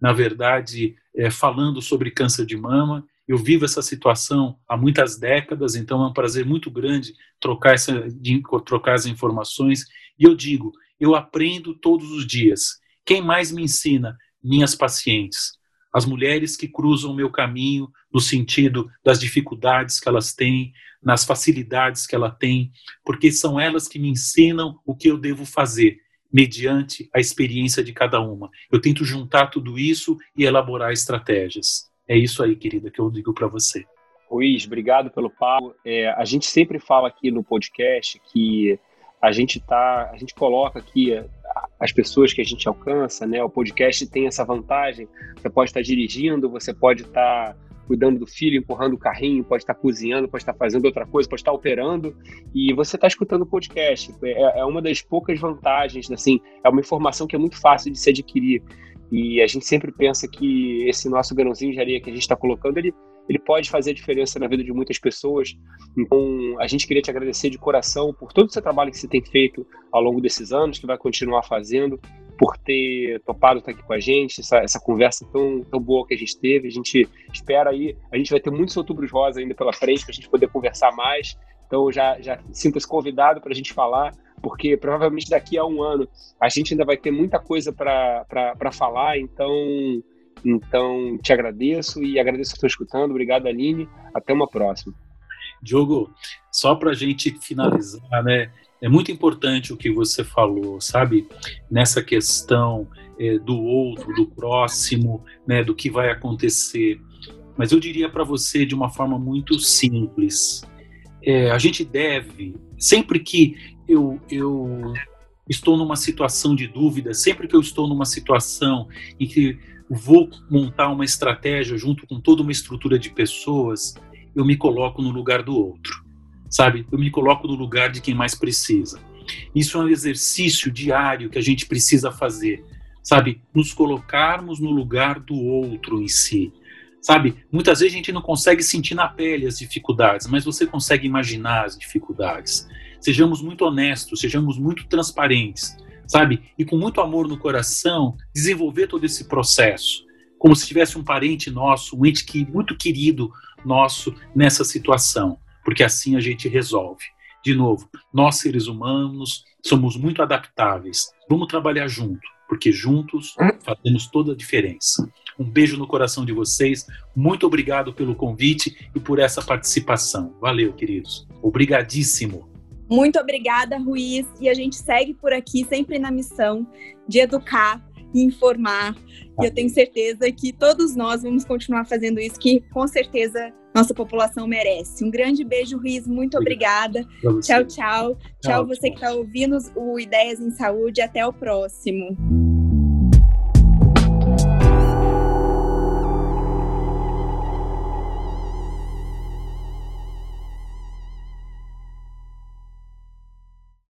[0.00, 3.06] na verdade, é, falando sobre câncer de mama.
[3.26, 8.04] Eu vivo essa situação há muitas décadas, então é um prazer muito grande trocar, essa,
[8.66, 9.84] trocar as informações.
[10.18, 12.80] E eu digo, eu aprendo todos os dias.
[13.04, 14.16] Quem mais me ensina?
[14.42, 15.52] Minhas pacientes.
[15.92, 20.72] As mulheres que cruzam o meu caminho no sentido das dificuldades que elas têm,
[21.02, 22.70] nas facilidades que ela tem,
[23.04, 25.98] porque são elas que me ensinam o que eu devo fazer
[26.32, 28.48] mediante a experiência de cada uma.
[28.70, 31.90] Eu tento juntar tudo isso e elaborar estratégias.
[32.08, 33.84] É isso aí, querida, que eu digo para você.
[34.28, 35.74] Ruiz, obrigado pelo papo.
[35.84, 38.78] É, a gente sempre fala aqui no podcast que
[39.20, 41.12] a gente tá, a gente coloca aqui
[41.78, 43.42] as pessoas que a gente alcança, né?
[43.42, 45.08] O podcast tem essa vantagem.
[45.36, 49.74] Você pode estar dirigindo, você pode estar cuidando do filho, empurrando o carrinho, pode estar
[49.74, 52.16] cozinhando, pode estar fazendo outra coisa, pode estar operando
[52.54, 54.14] e você está escutando o podcast.
[54.22, 57.98] É, é uma das poucas vantagens, assim, é uma informação que é muito fácil de
[57.98, 58.62] se adquirir.
[59.10, 62.34] E a gente sempre pensa que esse nosso grãozinho de areia que a gente está
[62.34, 62.94] colocando, ele,
[63.28, 65.56] ele pode fazer a diferença na vida de muitas pessoas.
[65.96, 69.08] Então, a gente queria te agradecer de coração por todo o seu trabalho que você
[69.08, 72.00] tem feito ao longo desses anos, que vai continuar fazendo
[72.38, 76.14] por ter topado estar aqui com a gente, essa, essa conversa tão, tão boa que
[76.14, 76.66] a gente teve.
[76.66, 80.10] A gente espera aí, a gente vai ter muitos outubros rosa ainda pela frente para
[80.10, 81.38] a gente poder conversar mais.
[81.66, 84.12] Então já, já sinta-se convidado para a gente falar,
[84.42, 86.08] porque provavelmente daqui a um ano
[86.40, 89.18] a gente ainda vai ter muita coisa para falar.
[89.18, 89.52] Então,
[90.44, 93.10] então te agradeço e agradeço que estou escutando.
[93.10, 93.88] Obrigado, Aline.
[94.14, 94.94] Até uma próxima.
[95.62, 96.12] Diogo,
[96.50, 98.50] só para a gente finalizar, né?
[98.80, 101.28] É muito importante o que você falou, sabe?
[101.70, 102.88] Nessa questão
[103.18, 105.62] é, do outro, do próximo, né?
[105.62, 107.00] Do que vai acontecer.
[107.56, 110.62] Mas eu diria para você de uma forma muito simples.
[111.22, 114.92] É, a gente deve, sempre que eu, eu
[115.48, 118.88] estou numa situação de dúvida, sempre que eu estou numa situação
[119.20, 119.58] em que
[119.92, 123.94] vou montar uma estratégia junto com toda uma estrutura de pessoas,
[124.34, 126.02] eu me coloco no lugar do outro
[126.52, 126.86] sabe?
[126.92, 129.00] Eu me coloco no lugar de quem mais precisa.
[129.54, 132.62] Isso é um exercício diário que a gente precisa fazer,
[133.02, 133.40] sabe?
[133.54, 136.52] Nos colocarmos no lugar do outro em si.
[137.00, 141.06] Sabe, muitas vezes a gente não consegue sentir na pele as dificuldades, mas você consegue
[141.06, 142.68] imaginar as dificuldades.
[143.00, 145.76] Sejamos muito honestos, sejamos muito transparentes,
[146.12, 146.42] sabe?
[146.58, 150.04] E com muito amor no coração, desenvolver todo esse processo,
[150.38, 153.32] como se tivesse um parente nosso, um ente que, muito querido
[153.64, 157.04] nosso nessa situação porque assim a gente resolve.
[157.44, 161.08] De novo, nós seres humanos somos muito adaptáveis.
[161.28, 163.34] Vamos trabalhar junto, porque juntos
[163.64, 165.08] fazemos toda a diferença.
[165.38, 166.86] Um beijo no coração de vocês.
[167.16, 170.36] Muito obrigado pelo convite e por essa participação.
[170.40, 171.26] Valeu, queridos.
[171.40, 172.51] Obrigadíssimo.
[172.90, 174.26] Muito obrigada, Ruiz.
[174.40, 176.66] E a gente segue por aqui sempre na missão
[177.08, 177.82] de educar
[178.14, 178.94] e informar.
[179.40, 183.94] E eu tenho certeza que todos nós vamos continuar fazendo isso, que com certeza nossa
[183.94, 185.04] população merece.
[185.04, 186.06] Um grande beijo, Ruiz.
[186.06, 187.04] Muito obrigada.
[187.20, 187.64] Tchau, tchau.
[187.64, 191.00] Tchau, tchau você que está ouvindo o Ideias em Saúde.
[191.00, 192.51] Até o próximo.